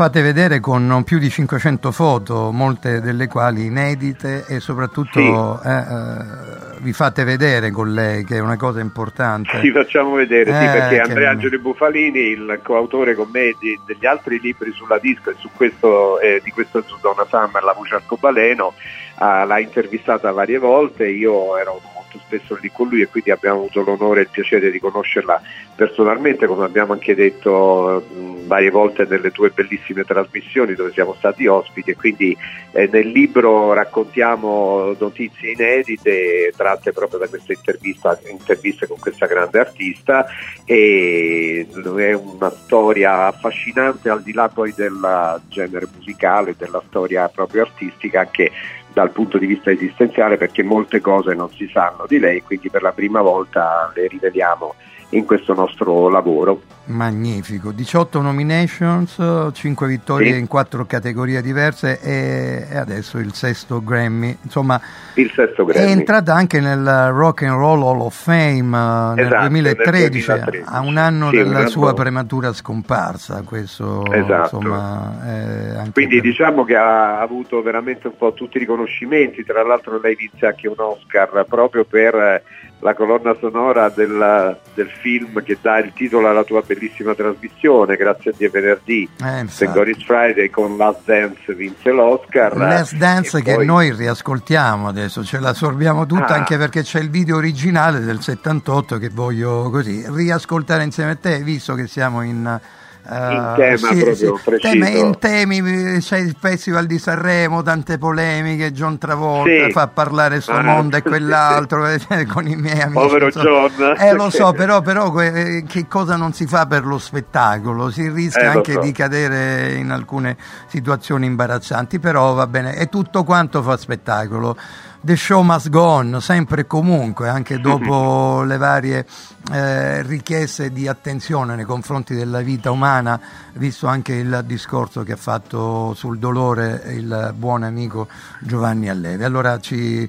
fate 0.00 0.22
vedere 0.22 0.60
con 0.60 1.02
più 1.04 1.18
di 1.18 1.28
500 1.28 1.92
foto, 1.92 2.52
molte 2.52 3.02
delle 3.02 3.26
quali 3.26 3.66
inedite 3.66 4.46
e 4.48 4.58
soprattutto 4.58 5.60
eh, 5.62 5.70
eh, 5.70 6.78
vi 6.78 6.94
fate 6.94 7.22
vedere 7.24 7.70
con 7.70 7.92
lei, 7.92 8.24
che 8.24 8.36
è 8.36 8.38
una 8.38 8.56
cosa 8.56 8.80
importante. 8.80 9.60
Ci 9.60 9.70
facciamo 9.70 10.14
vedere, 10.14 10.54
sì, 10.54 10.64
Eh, 10.64 10.70
perché 10.72 10.94
che- 10.94 11.00
Andrea 11.02 11.30
Angeli 11.32 11.58
Bufalini, 11.58 12.18
il 12.18 12.60
coautore 12.62 13.14
con 13.14 13.28
me 13.30 13.54
di- 13.60 13.78
degli 13.84 14.06
altri 14.06 14.40
libri 14.40 14.72
sulla 14.72 14.96
disco 14.98 15.32
e 15.32 15.34
su 15.38 15.50
questo, 15.54 16.18
eh, 16.18 16.40
di 16.42 16.50
questo 16.50 16.82
su 16.86 16.96
Donna 17.02 17.26
Summer, 17.28 17.62
la 17.62 17.74
voce 17.74 17.96
arcobaleno, 17.96 18.72
ah, 19.16 19.44
l'ha 19.44 19.58
intervistata 19.58 20.32
varie 20.32 20.56
volte, 20.56 21.08
io 21.08 21.58
ero 21.58 21.78
molto 22.10 22.18
spesso 22.18 22.58
lì 22.60 22.70
con 22.72 22.88
lui 22.88 23.02
e 23.02 23.06
quindi 23.06 23.30
abbiamo 23.30 23.60
avuto 23.60 23.82
l'onore 23.82 24.20
e 24.20 24.22
il 24.24 24.30
piacere 24.30 24.70
di 24.70 24.80
conoscerla 24.80 25.40
personalmente, 25.76 26.46
come 26.46 26.64
abbiamo 26.64 26.92
anche 26.92 27.14
detto 27.14 28.04
varie 28.44 28.70
volte 28.70 29.06
nelle 29.08 29.30
tue 29.30 29.50
bellissime 29.50 30.02
trasmissioni 30.02 30.74
dove 30.74 30.90
siamo 30.92 31.14
stati 31.16 31.46
ospiti. 31.46 31.92
E 31.92 31.96
quindi 31.96 32.36
eh, 32.72 32.88
nel 32.90 33.08
libro 33.08 33.72
raccontiamo 33.72 34.94
notizie 34.98 35.52
inedite 35.52 36.52
tratte 36.56 36.92
proprio 36.92 37.20
da 37.20 37.28
questa 37.28 37.52
intervista, 37.52 38.18
interviste 38.28 38.86
con 38.88 38.98
questa 38.98 39.26
grande 39.26 39.60
artista. 39.60 40.26
E 40.64 41.66
è 41.70 42.12
una 42.12 42.50
storia 42.50 43.26
affascinante 43.26 44.10
al 44.10 44.22
di 44.22 44.32
là 44.32 44.48
poi 44.48 44.72
del 44.74 45.40
genere 45.48 45.86
musicale, 45.94 46.56
della 46.58 46.82
storia 46.88 47.28
proprio 47.28 47.62
artistica 47.62 48.20
anche 48.20 48.50
dal 48.92 49.10
punto 49.10 49.38
di 49.38 49.46
vista 49.46 49.70
esistenziale 49.70 50.36
perché 50.36 50.62
molte 50.62 51.00
cose 51.00 51.34
non 51.34 51.50
si 51.50 51.68
sanno 51.72 52.06
di 52.08 52.18
lei 52.18 52.42
quindi 52.42 52.70
per 52.70 52.82
la 52.82 52.92
prima 52.92 53.20
volta 53.20 53.90
le 53.94 54.08
riveliamo 54.08 54.74
in 55.10 55.24
questo 55.24 55.54
nostro 55.54 56.08
lavoro. 56.08 56.60
Magnifico, 56.84 57.72
18 57.72 58.20
nominations, 58.20 59.50
5 59.52 59.86
vittorie 59.86 60.32
Sì. 60.34 60.38
in 60.38 60.46
4 60.46 60.86
categorie 60.86 61.40
diverse 61.42 62.00
e, 62.00 62.76
adesso 62.76 63.18
il 63.18 63.32
sesto 63.34 63.82
Grammy. 63.82 64.36
Insomma, 64.42 64.80
Il 65.14 65.30
sesto 65.34 65.62
è 65.68 65.72
Grammy. 65.72 65.90
entrata 65.90 66.34
anche 66.34 66.60
nel 66.60 67.10
Rock 67.12 67.42
and 67.42 67.56
Roll 67.56 67.82
Hall 67.82 68.00
of 68.00 68.22
Fame 68.22 68.58
eh, 68.58 69.14
nel 69.14 69.26
Esatto, 69.26 69.48
2013, 69.48 70.28
nel 70.28 70.38
2013. 70.38 70.64
a 70.66 70.80
un 70.80 70.96
anno 70.96 71.30
Sì, 71.30 71.36
dalla 71.38 71.60
un 71.60 71.68
sua 71.68 71.94
prematura 71.94 72.52
scomparsa. 72.52 73.42
Questo, 73.44 74.04
Esatto. 74.12 74.56
insomma, 74.56 75.18
è 75.26 75.90
Quindi 75.92 76.14
per- 76.16 76.22
diciamo 76.24 76.64
che 76.64 76.76
ha 76.76 77.20
avuto 77.20 77.62
veramente 77.62 78.06
un 78.08 78.16
po' 78.16 78.32
tutti 78.32 78.56
i 78.56 78.60
riconoscimenti, 78.60 79.44
tra 79.44 79.62
l'altro 79.64 79.98
lei 80.00 80.14
vinse 80.14 80.46
anche 80.46 80.68
un 80.68 80.74
Oscar 80.78 81.44
proprio 81.48 81.84
per 81.84 82.42
la 82.82 82.94
colonna 82.94 83.36
sonora 83.38 83.88
del, 83.90 84.58
del 84.74 84.88
film 85.02 85.42
che 85.42 85.58
dà 85.60 85.78
il 85.78 85.92
titolo 85.94 86.28
alla 86.28 86.44
tua 86.44 86.62
bellissima 86.66 87.14
trasmissione, 87.14 87.96
grazie 87.96 88.30
a 88.30 88.34
Dio 88.36 88.50
venerdì, 88.50 89.08
eh. 89.22 89.66
Goris 89.72 90.02
Friday 90.04 90.48
con 90.48 90.76
Last 90.76 91.00
Dance 91.04 91.54
vinse 91.54 91.90
l'Oscar. 91.90 92.56
Last 92.56 92.94
Dance 92.96 93.38
E 93.38 93.42
che 93.42 93.54
poi- 93.56 93.66
noi 93.66 93.92
riascoltiamo 93.94 94.88
adesso, 94.88 95.22
ce 95.24 95.38
la 95.40 95.52
sorbiamo 95.52 96.06
tutta 96.06 96.28
Ah. 96.28 96.36
anche 96.36 96.56
perché 96.56 96.82
c'è 96.82 97.00
il 97.00 97.10
video 97.10 97.36
originale 97.36 98.00
del 98.00 98.20
78 98.20 98.98
che 98.98 99.10
voglio 99.10 99.68
così 99.70 100.04
riascoltare 100.08 100.82
insieme 100.82 101.12
a 101.12 101.16
te, 101.16 101.38
visto 101.40 101.74
che 101.74 101.86
siamo 101.86 102.22
in... 102.22 102.60
eh, 103.08 103.32
In 103.34 103.52
tema 103.56 103.78
proprio 103.78 104.04
preciso. 104.04 104.40
tema- 104.60 104.88
in 104.88 105.18
temi, 105.18 105.62
c'è 106.00 106.18
il 106.18 106.36
Festival 106.38 106.86
di 106.86 106.98
Sanremo, 106.98 107.62
tante 107.62 107.98
polemiche, 107.98 108.72
John 108.72 108.98
Travolta 108.98 109.64
Sì. 109.66 109.70
fa 109.72 109.88
parlare 109.88 110.40
sto 110.40 110.52
Ah, 110.52 110.62
mondo 110.62 110.96
e 110.96 111.00
sì, 111.02 111.08
quell'altro 111.08 111.86
eh, 111.86 112.26
con 112.26 112.46
i 112.46 112.56
miei 112.56 112.80
amici. 112.80 112.92
Povero 112.98 113.26
insomma. 113.26 113.68
John. 113.68 113.94
Eh 113.98 114.12
lo 114.12 114.30
so, 114.30 114.52
però, 114.52 114.80
però 114.82 115.10
que- 115.10 115.64
che 115.66 115.86
cosa 115.88 116.16
non 116.16 116.32
si 116.32 116.46
fa 116.46 116.66
per 116.66 116.84
lo 116.84 116.98
spettacolo? 116.98 117.90
Si 117.90 118.08
rischia 118.08 118.42
Eh, 118.52 118.56
anche 118.56 118.72
so. 118.74 118.80
di 118.80 118.92
cadere 118.92 119.72
in 119.74 119.90
alcune 119.90 120.36
situazioni 120.66 121.26
imbarazzanti, 121.26 121.98
però 121.98 122.34
va 122.34 122.46
bene, 122.46 122.76
e 122.76 122.86
tutto 122.88 123.24
quanto 123.24 123.62
fa 123.62 123.76
spettacolo. 123.76 124.56
The 125.02 125.16
show 125.16 125.40
must 125.42 125.70
go 125.70 125.82
on, 125.82 126.18
sempre 126.20 126.60
e 126.60 126.66
comunque, 126.66 127.28
anche 127.30 127.58
dopo 127.58 128.42
le 128.44 128.58
varie 128.58 129.06
eh, 129.50 130.02
richieste 130.02 130.70
di 130.70 130.86
attenzione 130.88 131.56
nei 131.56 131.64
confronti 131.64 132.14
della 132.14 132.40
vita 132.42 132.70
umana, 132.70 133.18
visto 133.54 133.86
anche 133.86 134.12
il 134.12 134.42
discorso 134.44 135.02
che 135.02 135.12
ha 135.12 135.16
fatto 135.16 135.94
sul 135.94 136.18
dolore 136.18 136.82
il 136.88 137.32
buon 137.34 137.62
amico 137.62 138.08
Giovanni 138.40 138.90
Allevi. 138.90 139.24
Allora 139.24 139.58
ci, 139.58 140.08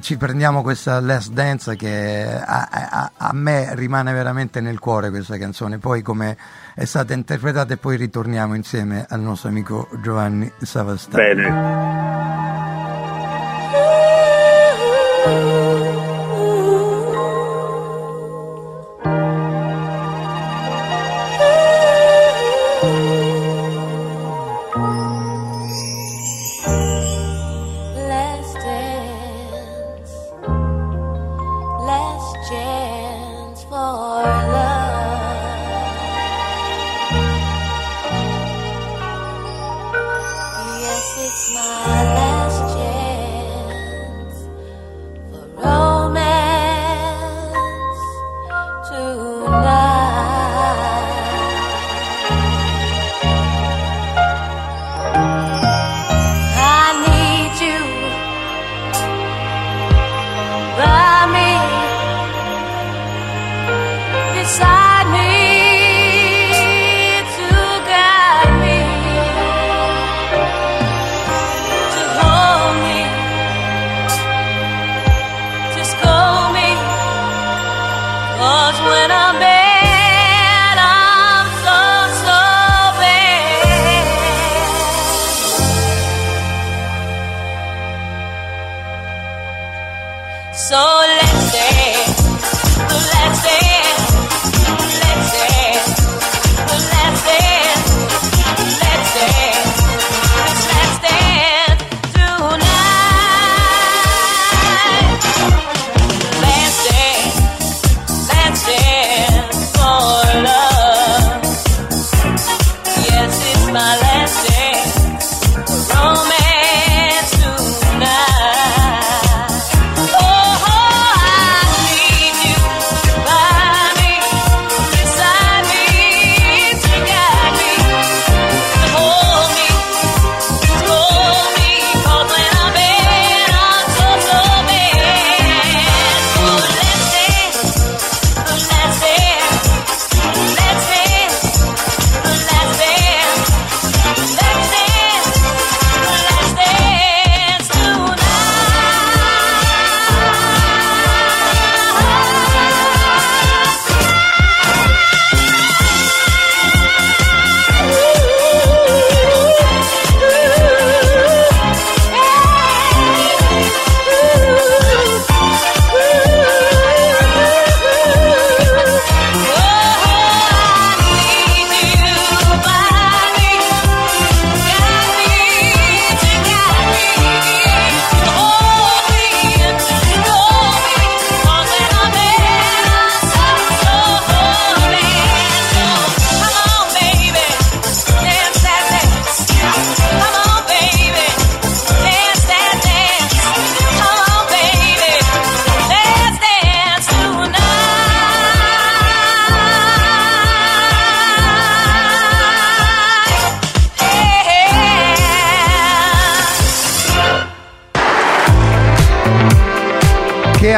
ci 0.00 0.16
prendiamo 0.16 0.62
questa 0.62 0.98
Last 0.98 1.30
Dance 1.30 1.76
che 1.76 2.26
a, 2.28 2.68
a- 2.68 3.10
a 3.16 3.30
me 3.32 3.76
rimane 3.76 4.12
veramente 4.12 4.60
nel 4.60 4.80
cuore 4.80 5.10
questa 5.10 5.38
canzone, 5.38 5.78
poi 5.78 6.02
come 6.02 6.36
è 6.74 6.84
stata 6.84 7.14
interpretata 7.14 7.74
e 7.74 7.76
poi 7.76 7.96
ritorniamo 7.96 8.54
insieme 8.54 9.06
al 9.08 9.20
nostro 9.20 9.50
amico 9.50 9.88
Giovanni 10.02 10.50
Savastano. 10.58 11.22
Bene. 11.22 12.45
Last 15.26 15.65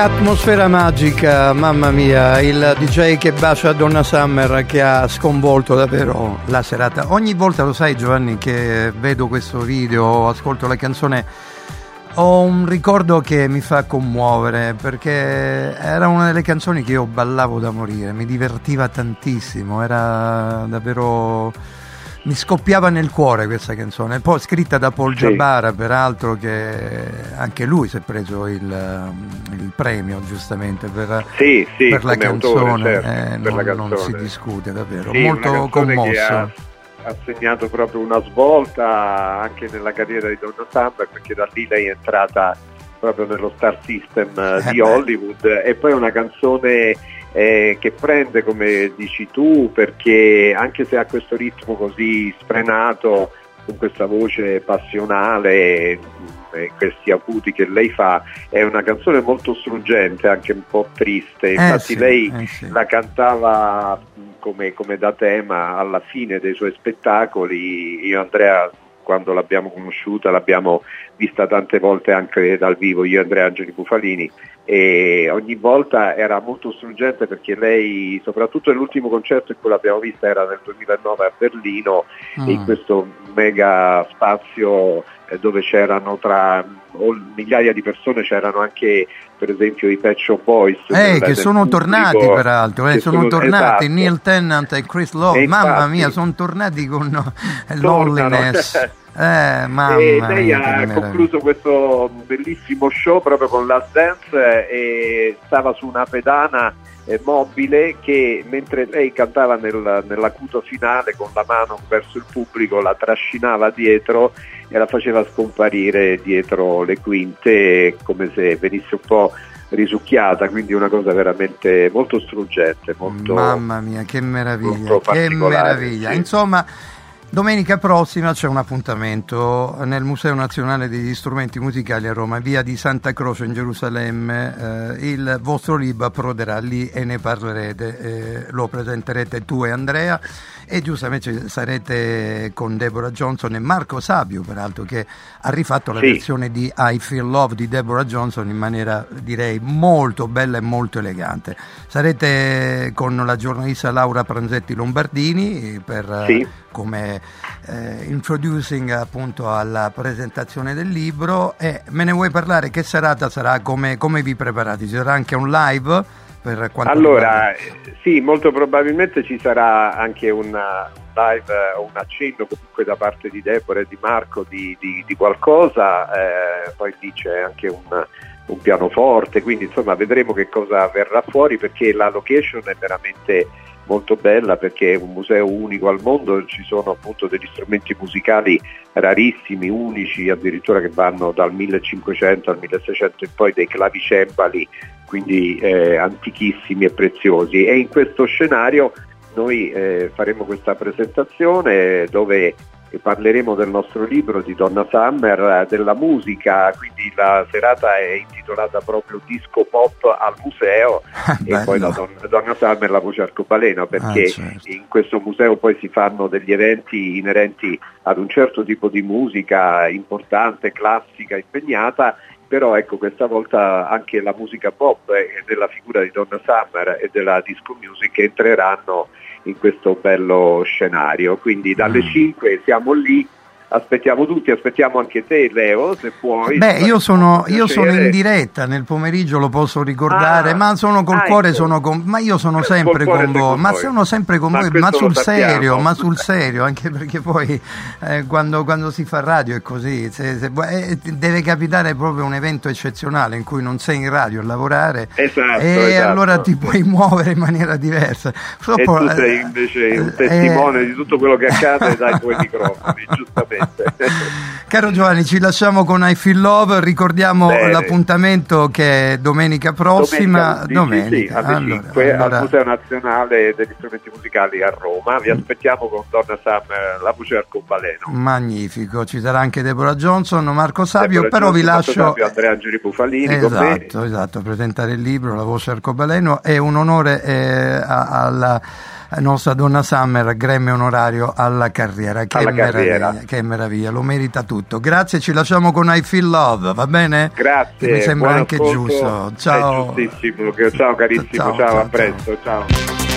atmosfera 0.05 0.69
magica, 0.69 1.53
mamma 1.53 1.91
mia, 1.91 2.41
il 2.41 2.77
DJ 2.79 3.19
che 3.19 3.33
bacia 3.33 3.73
Donna 3.73 4.05
Summer 4.05 4.65
che 4.65 4.81
ha 4.81 5.09
sconvolto 5.09 5.75
davvero 5.75 6.39
la 6.47 6.63
serata. 6.63 7.13
Ogni 7.13 7.35
volta 7.35 7.65
lo 7.65 7.73
sai 7.73 7.97
Giovanni 7.97 8.39
che 8.39 8.93
vedo 8.97 9.27
questo 9.27 9.59
video, 9.61 10.29
ascolto 10.29 10.69
la 10.69 10.77
canzone, 10.77 11.25
ho 12.15 12.43
un 12.43 12.67
ricordo 12.67 13.21
che 13.21 13.49
mi 13.49 13.61
fa 13.61 13.85
commuovere 13.85 14.75
perché 14.81 15.77
era 15.77 16.07
una 16.07 16.27
delle 16.27 16.43
canzoni 16.43 16.85
che 16.85 16.93
io 16.93 17.07
ballavo 17.07 17.59
da 17.59 17.71
morire, 17.71 18.13
mi 18.13 18.25
divertiva 18.25 18.89
tantissimo, 18.89 19.83
era 19.83 20.65
davvero 20.69 21.53
mi 22.29 22.35
scoppiava 22.35 22.91
nel 22.91 23.09
cuore 23.11 23.47
questa 23.47 23.75
canzone, 23.75 24.21
poi 24.21 24.38
scritta 24.38 24.77
da 24.77 24.91
Paul 24.91 25.17
Sì. 25.17 25.21
Giabara, 25.29 25.73
peraltro 25.73 26.35
che 26.35 27.01
anche 27.38 27.64
lui 27.64 27.88
si 27.88 27.97
è 27.97 28.01
preso 28.01 28.47
il, 28.47 29.12
il 29.53 29.73
premio 29.75 30.21
giustamente 30.27 30.88
per, 30.88 31.25
Sì, 31.38 31.67
sì, 31.79 31.88
per 31.88 32.05
la 32.05 32.12
come 32.17 32.27
autore, 32.27 32.64
canzone, 32.64 32.85
certo, 32.85 33.09
eh, 33.09 33.38
per 33.41 33.53
non, 33.53 33.64
la 33.64 33.73
non 33.73 33.88
si 33.88 33.95
canzone. 33.97 34.23
discute 34.23 34.73
davvero, 34.73 35.12
molto 35.14 35.51
canzone 35.51 35.95
commosso. 35.95 36.21
ha, 36.35 36.49
ha 37.05 37.17
segnato 37.25 37.69
proprio 37.71 38.01
una 38.01 38.21
svolta 38.25 39.41
anche 39.41 39.67
nella 39.73 39.93
carriera 39.93 40.29
di 40.29 40.37
Donna 40.38 40.67
Summer 40.71 41.09
perché 41.11 41.33
da 41.35 41.49
lì 41.55 41.67
lei 41.67 41.87
è 41.87 41.91
entrata 41.93 42.55
proprio 43.01 43.25
nello 43.27 43.53
star 43.57 43.79
system 43.85 44.29
eh, 44.37 44.57
Eh 44.67 44.71
di 44.73 44.77
beh. 44.81 44.83
Hollywood 44.83 45.62
e 45.64 45.75
poi 45.77 45.93
è 45.93 45.95
una 45.95 46.11
canzone 46.11 46.95
eh, 47.33 47.77
che 47.81 47.93
prende 47.93 48.43
come 48.43 48.93
dici 48.97 49.29
tu 49.31 49.71
perché 49.73 50.55
anche 50.57 50.85
se 50.85 50.97
ha 50.97 51.05
questo 51.05 51.37
ritmo 51.37 51.75
così 51.75 52.35
sfrenato 52.38 53.33
con 53.64 53.77
questa 53.77 54.07
voce 54.07 54.61
passionale 54.61 55.99
e 56.53 56.73
questi 56.77 57.11
acuti 57.11 57.53
che 57.53 57.69
lei 57.69 57.91
fa 57.91 58.23
è 58.49 58.62
una 58.62 58.83
canzone 58.83 59.21
molto 59.21 59.55
struggente 59.55 60.29
anche 60.29 60.53
un 60.53 60.62
po' 60.69 60.88
triste 60.95 61.49
Eh 61.49 61.53
infatti 61.53 61.93
sì, 61.93 61.97
lei 61.99 62.33
eh 62.35 62.47
sì. 62.47 62.69
la 62.71 62.87
cantava 62.87 63.97
mh, 64.14 64.21
come, 64.38 64.73
come 64.73 64.97
da 64.97 65.12
tema 65.12 65.77
alla 65.77 66.01
fine 66.01 66.41
dei 66.41 66.55
suoi 66.55 66.73
spettacoli. 66.73 68.07
Io 68.07 68.21
Andrea, 68.21 68.71
quando 69.03 69.33
l'abbiamo 69.33 69.71
conosciuta, 69.71 70.31
l'abbiamo 70.31 70.83
vista 71.17 71.47
tante 71.47 71.79
volte 71.79 72.12
anche 72.12 72.57
dal 72.57 72.77
vivo, 72.77 73.05
io 73.05 73.21
e 73.21 73.23
Andrea 73.23 73.47
Angeli 73.47 73.73
Bufalini, 73.73 74.31
e 74.70 75.31
ogni 75.31 75.54
volta 75.54 76.14
era 76.14 76.40
molto 76.40 76.72
struggente 76.72 77.26
perché 77.26 77.57
lei, 77.57 78.20
soprattutto 78.22 78.70
nell'ultimo 78.70 79.09
concerto 79.09 79.52
in 79.52 79.59
cui 79.62 79.70
l'abbiamo 79.70 79.98
vista, 79.98 80.26
era 80.26 80.46
nel 80.46 80.61
2009 80.62 81.24
a 81.24 81.33
Berlino, 81.38 82.04
Mm. 82.38 82.48
in 82.50 82.64
questo 82.64 83.07
mega 83.35 84.07
spazio 84.11 85.02
eh, 85.31 85.38
dove 85.38 85.62
c'erano 85.62 86.18
tra 86.18 86.62
migliaia 87.35 87.72
di 87.72 87.81
persone, 87.83 88.22
c'erano 88.22 88.59
anche 88.61 89.07
per 89.38 89.48
esempio 89.50 89.88
i 89.88 89.96
Pet 89.96 90.18
Shop 90.18 90.42
Boys. 90.44 90.78
Eh, 90.88 91.18
che 91.20 91.35
sono 91.35 91.61
pubblico, 91.62 91.78
tornati 91.78 92.26
peraltro, 92.26 92.88
eh, 92.88 92.92
che 92.94 93.00
sono, 93.00 93.26
tornati 93.28 93.85
esatto. 93.85 93.87
Neil 93.94 94.20
Tennant 94.20 94.72
e 94.74 94.85
Chris 94.85 95.12
Love, 95.12 95.40
E 95.42 95.46
mamma 95.46 95.68
infatti- 95.68 95.90
mia, 95.92 96.11
sono 96.11 96.35
tornati 96.35 96.87
con 96.87 97.07
eh, 97.07 97.78
Tornano. 97.81 98.18
loneliness. 98.18 98.90
Eh, 99.18 99.64
e 99.98 100.20
lei 100.28 100.52
ha 100.52 100.87
concluso 100.92 101.38
questo 101.38 102.09
bellissimo 102.24 102.88
show 102.88 103.20
proprio 103.20 103.48
con 103.48 103.66
Last 103.66 103.88
Dance 103.90 104.68
eh, 104.68 104.76
e 104.76 105.37
stava 105.46 105.72
su 105.72 105.88
una 105.88 106.04
pedana 106.04 106.72
eh, 107.04 107.20
mobile 107.24 107.96
che 108.00 108.44
mentre 108.48 108.87
lei 108.88 109.12
cantava 109.12 109.57
nel- 109.57 110.04
nell'acuto 110.07 110.61
finale 110.61 111.16
con 111.16 111.31
la 111.35 111.44
mano 111.48 111.81
verso 111.88 112.18
il 112.18 112.24
pubblico 112.31 112.81
la 112.81 112.94
trascinava 112.94 113.70
dietro 113.70 114.35
e 114.68 114.78
la 114.78 114.87
faceva 114.87 115.26
scomparire 115.33 116.20
dietro 116.22 116.85
le 116.85 117.00
quinte 117.00 117.96
come 118.04 118.31
se 118.35 118.54
venisse 118.57 118.94
un 118.94 119.00
po' 119.04 119.33
risucchiata, 119.70 120.48
quindi 120.48 120.72
una 120.72 120.88
cosa 120.88 121.12
veramente 121.12 121.90
molto 121.92 122.20
struggente, 122.20 122.94
molto 122.96 123.35
Mamma 123.35 123.81
mia, 123.81 124.02
che 124.04 124.20
meraviglia, 124.20 124.98
che 125.00 125.28
meraviglia. 125.28 126.11
sì. 126.11 126.16
Insomma, 126.16 126.64
domenica 127.31 127.79
prossima 127.79 128.33
c'è 128.33 128.49
un 128.49 128.57
appuntamento 128.57 129.77
nel 129.85 130.03
Museo 130.03 130.35
Nazionale 130.35 130.88
degli 130.88 131.14
Strumenti 131.14 131.59
Musicali 131.59 132.09
a 132.09 132.12
Roma, 132.12 132.38
via 132.38 132.62
di 132.62 132.77
Santa 132.77 133.12
Croce 133.12 133.45
in 133.45 133.53
Gerusalemme. 133.53 134.97
Eh, 134.99 135.11
il 135.11 135.38
vostro 135.43 135.77
libro 135.77 136.07
approderà 136.07 136.59
lì 136.59 136.88
e 136.88 137.05
ne 137.05 137.19
parlerete, 137.19 137.99
eh, 137.99 138.47
lo 138.51 138.69
presenterete 138.69 139.45
tu 139.45 139.64
e 139.64 139.71
Andrea 139.71 140.21
e 140.68 140.83
giustamente 140.83 141.48
sarete 141.48 142.50
con 142.54 142.76
Deborah 142.76 143.11
Johnson 143.11 143.54
e 143.54 143.59
Marco 143.59 144.00
Sabio, 144.00 144.42
peraltro, 144.42 144.85
che 144.85 145.07
ha 145.40 145.50
rifatto 145.50 145.92
la 145.92 146.00
Sì. 146.00 146.12
versione 146.12 146.50
di 146.50 146.70
I 146.76 146.98
Feel 146.98 147.26
Love 147.28 147.54
di 147.54 147.68
Deborah 147.68 148.04
Johnson 148.04 148.48
in 148.48 148.57
maniera 148.57 149.07
direi 149.22 149.59
molto 149.62 150.28
bella 150.28 150.59
e 150.59 150.61
molto 150.61 150.98
elegante. 150.98 151.57
Sarete 151.88 152.92
con 152.94 153.16
la 153.16 153.37
giornalista 153.37 153.90
Laura 153.90 154.24
Pranzetti 154.24 154.74
Lombardini 154.74 155.81
per, 155.85 156.24
Sì. 156.26 156.46
come 156.70 157.20
eh, 157.66 158.04
introducing 158.07 158.90
appunto 158.90 159.52
alla 159.52 159.90
presentazione 159.94 160.74
del 160.74 160.88
libro 160.88 161.54
e 161.59 161.83
me 161.90 162.04
ne 162.04 162.12
vuoi 162.12 162.31
parlare? 162.31 162.70
Che 162.70 162.83
serata 162.83 163.28
sarà? 163.28 163.61
Come, 163.61 163.96
come 163.96 164.22
vi 164.22 164.35
preparate? 164.37 164.87
Ci 164.87 164.94
sarà 164.94 165.12
anche 165.12 165.35
un 165.35 165.50
live? 165.50 166.26
Per 166.40 166.70
quanto 166.72 166.92
Allora, 166.92 167.53
riguarda- 167.53 167.98
sì, 168.03 168.20
molto 168.20 168.53
probabilmente 168.53 169.22
ci 169.24 169.38
sarà 169.38 169.94
anche 169.96 170.31
un 170.31 170.46
live 170.46 171.53
eh, 171.53 171.77
o 171.77 171.83
un 171.83 171.90
accenno 171.94 172.46
comunque 172.46 172.85
da 172.85 172.94
parte 172.96 173.29
di 173.29 173.42
Deborah 173.42 173.81
e 173.81 173.87
di 173.88 173.98
Marco 174.01 174.44
di, 174.48 174.77
di- 174.81 175.03
di 175.07 175.16
qualcosa, 175.16 176.11
eh, 176.12 176.72
poi 176.77 176.94
lì 177.01 177.12
c'è 177.12 177.40
anche 177.40 177.66
un, 177.68 178.07
un 178.46 178.61
pianoforte, 178.61 179.42
quindi 179.42 179.64
insomma 179.64 179.94
vedremo 179.94 180.33
che 180.33 180.48
cosa 180.48 180.87
verrà 180.88 181.22
fuori 181.27 181.59
perché 181.59 181.92
la 181.92 182.09
location 182.09 182.62
è 182.64 182.74
veramente 182.79 183.48
molto 183.88 184.14
bella 184.14 184.57
perché 184.57 184.92
è 184.92 184.96
un 184.96 185.12
museo 185.12 185.51
unico 185.51 185.88
al 185.88 186.01
mondo, 186.01 186.44
ci 186.44 186.62
sono 186.62 186.92
appunto 186.92 187.27
degli 187.27 187.48
strumenti 187.53 187.96
musicali 187.98 188.61
rarissimi, 188.92 189.68
unici, 189.68 190.31
addirittura 190.31 190.81
che 190.81 190.90
vanno 190.90 191.33
dal 191.33 191.53
1500 191.53 192.51
al 192.51 192.59
1600 192.59 193.24
e 193.24 193.29
poi 193.35 193.53
dei 193.53 193.66
clavicembali 193.66 194.68
quindi 195.07 195.57
eh, 195.57 195.96
antichissimi 195.96 196.85
e 196.85 196.90
preziosi. 196.90 197.64
E 197.64 197.79
in 197.79 197.88
questo 197.88 198.27
scenario 198.27 198.92
noi 199.35 199.70
eh, 199.70 200.11
faremo 200.14 200.44
questa 200.44 200.74
presentazione 200.74 202.07
dove 202.11 202.55
parleremo 202.96 203.55
del 203.55 203.68
nostro 203.68 204.05
libro 204.05 204.40
di 204.40 204.55
Donna 204.55 204.87
Summer, 204.90 205.38
eh, 205.38 205.66
della 205.68 205.94
musica, 205.94 206.72
quindi 206.77 207.12
la 207.14 207.46
serata 207.51 207.96
è 207.98 208.12
intitolata 208.12 208.81
proprio 208.81 209.20
Disco 209.27 209.64
Pop 209.64 210.03
al 210.18 210.35
museo 210.42 211.03
e 211.44 211.51
Bello. 211.51 211.64
poi 211.64 211.79
la 211.79 211.90
Donna, 211.90 212.27
Donna 212.29 212.55
Summer 212.55 212.90
la 212.90 212.98
voce 213.01 213.22
arcobaleno 213.22 213.87
perché 213.87 214.22
Ah, 214.22 214.27
certo. 214.29 214.70
in 214.70 214.88
questo 214.88 215.20
museo 215.20 215.57
poi 215.57 215.77
si 215.81 215.88
fanno 215.88 216.29
degli 216.29 216.53
eventi 216.53 217.18
inerenti 217.18 217.79
ad 218.05 218.16
un 218.18 218.29
certo 218.29 218.64
tipo 218.64 218.88
di 218.88 219.03
musica 219.03 219.87
importante, 219.88 220.72
classica, 220.72 221.37
impegnata 221.37 222.16
però 222.48 222.77
ecco 222.77 222.96
questa 222.96 223.27
volta 223.27 223.90
anche 223.90 224.22
la 224.22 224.35
musica 224.35 224.70
pop 224.70 225.11
e 225.11 225.42
della 225.44 225.68
figura 225.68 226.01
di 226.01 226.11
Donna 226.11 226.40
Summer 226.42 226.98
e 226.98 227.11
della 227.12 227.42
disco 227.44 227.77
music 227.79 228.18
entreranno 228.20 229.09
in 229.44 229.59
questo 229.59 229.96
bello 230.01 230.62
scenario. 230.64 231.37
Quindi 231.37 231.74
dalle 231.74 232.03
Mm. 232.03 232.09
5 232.09 232.61
siamo 232.64 232.92
lì, 232.92 233.27
aspettiamo 233.68 234.26
tutti, 234.26 234.50
aspettiamo 234.50 234.98
anche 234.98 235.26
te 235.26 235.50
Leo 235.52 235.94
se 235.96 236.12
puoi. 236.18 236.59
Beh, 236.59 236.78
io 236.78 236.98
sono, 236.98 237.44
io 237.48 237.66
sono 237.66 237.90
in 237.90 238.11
diretta 238.11 238.66
nel 238.66 238.85
pomeriggio, 238.85 239.38
lo 239.38 239.48
posso 239.48 239.83
ricordare, 239.83 240.50
Ah, 240.52 240.54
ma 240.57 240.74
sono 240.76 241.04
col 241.04 241.16
ah, 241.18 241.22
cuore, 241.22 241.48
ecco. 241.48 241.57
sono 241.57 241.81
con, 241.81 242.02
ma 242.04 242.18
io 242.18 242.38
sono 242.38 242.62
sempre 242.62 243.04
con 243.04 243.31
voi, 243.31 243.40
con 243.42 243.61
ma 243.61 243.72
sono 243.74 244.04
sempre 244.04 244.38
con 244.38 244.52
Ma 244.52 244.61
voi, 244.61 244.81
ma 244.81 244.90
sul 244.92 245.16
serio, 245.16 245.78
ma 245.78 245.94
sul 245.94 246.16
serio, 246.16 246.64
anche 246.64 246.90
perché 246.90 247.20
poi 247.20 247.61
eh, 248.00 248.24
quando, 248.26 248.64
quando 248.64 248.90
si 248.90 249.04
fa 249.04 249.20
radio 249.20 249.54
è 249.57 249.62
così, 249.62 250.11
se- 250.11 250.38
se- 250.38 250.50
eh, 250.70 250.98
deve 251.12 251.42
capitare 251.42 251.94
proprio 251.94 252.24
un 252.24 252.35
evento 252.35 252.68
eccezionale 252.68 253.37
in 253.37 253.44
cui 253.44 253.62
non 253.62 253.78
sei 253.78 253.96
in 253.96 254.09
radio 254.11 254.40
a 254.40 254.44
lavorare 254.44 255.09
Esatto, 255.14 255.61
e 255.61 255.92
esatto. 255.92 256.09
allora 256.09 256.38
ti 256.40 256.57
puoi 256.57 256.83
muovere 256.85 257.33
in 257.33 257.38
maniera 257.38 257.76
diversa. 257.76 258.31
E 258.31 258.33
Purtroppo, 258.64 258.98
tu 259.00 259.09
sei 259.14 259.37
eh, 259.38 259.40
invece 259.40 259.87
un 259.98 260.07
eh, 260.09 260.14
testimone 260.14 260.85
di 260.87 260.94
tutto 260.94 261.18
quello 261.18 261.37
che 261.37 261.46
accade 261.46 261.96
dai 261.98 262.18
tuoi 262.18 262.37
microfoni, 262.38 263.07
giustamente. 263.14 263.58
Caro 264.68 264.90
Giovanni, 264.90 265.25
ci 265.25 265.38
lasciamo 265.38 265.85
con 265.85 266.07
I 266.07 266.14
Feel 266.14 266.40
Love, 266.40 266.81
ricordiamo 266.81 267.47
Bene. 267.47 267.73
l'appuntamento 267.73 268.68
che 268.68 269.12
è 269.12 269.18
domenica 269.18 269.73
prossima. 269.73 270.64
Domenica, 270.66 271.37
5, 271.37 271.37
allora, 271.37 271.57
alle 271.57 271.81
5 271.83 272.12
allora- 272.12 272.37
al 272.37 272.42
Museo 272.42 272.64
Nazionale 272.64 273.55
degli 273.57 273.73
Strumenti 273.77 274.11
Musicali 274.14 274.62
a 274.62 274.71
Roma. 274.71 275.18
Vi 275.21 275.31
aspettiamo 275.31 275.88
con 275.88 276.05
Donna 276.11 276.38
Summer, 276.42 277.01
la 277.03 277.14
voce 277.16 277.37
arcobaleno. 277.37 278.01
Magnifico, 278.09 279.05
ci 279.07 279.21
sarà 279.21 279.38
anche 279.38 279.62
Deborah 279.62 279.94
Johnson, 279.94 280.44
Marco 280.44 280.85
Sabio, 280.85 281.23
Deborah 281.23 281.29
però 281.29 281.51
vi 281.51 281.62
Johnson, 281.62 281.75
Marco 281.75 281.87
lascio... 281.90 282.09
Sabio, 282.09 282.27
Andrea 282.27 282.51
Angeli 282.51 282.79
Bufalini. 282.79 283.35
Esatto, 283.35 284.03
esatto, 284.05 284.40
presentare 284.42 284.92
il 284.92 285.01
libro 285.01 285.35
La 285.35 285.44
voce 285.44 285.71
arcobaleno 285.71 286.42
è 286.42 286.59
un 286.59 286.77
onore 286.77 287.23
eh, 287.23 287.81
alla 287.85 288.38
la 288.38 288.61
nostra 289.21 289.55
donna 289.55 289.83
Summer, 289.83 290.37
Grammy 290.37 290.71
onorario 290.71 291.33
alla 291.35 291.71
carriera. 291.71 292.25
Che, 292.25 292.38
Alla 292.38 292.53
carriera. 292.53 293.07
meraviglia, 293.07 293.25
che 293.27 293.42
meraviglia, 293.42 293.90
lo 293.90 294.03
merita 294.03 294.42
tutto. 294.42 294.81
Grazie, 294.81 295.18
ci 295.21 295.33
lasciamo 295.33 295.73
con 295.73 295.90
I 295.92 296.03
Feel 296.03 296.29
Love, 296.29 296.75
va 296.75 296.87
bene? 296.87 297.31
Grazie. 297.35 297.88
Che 297.88 297.92
mi 297.92 298.01
sembra 298.01 298.31
anche 298.31 298.57
giusto. 298.57 299.33
Ciao. 299.37 299.94
Ciao 300.77 300.94
carissimo, 300.94 301.29
ciao, 301.33 301.57
ciao, 301.57 301.81
a 301.81 301.85
presto, 301.87 302.38
ciao. 302.42 303.08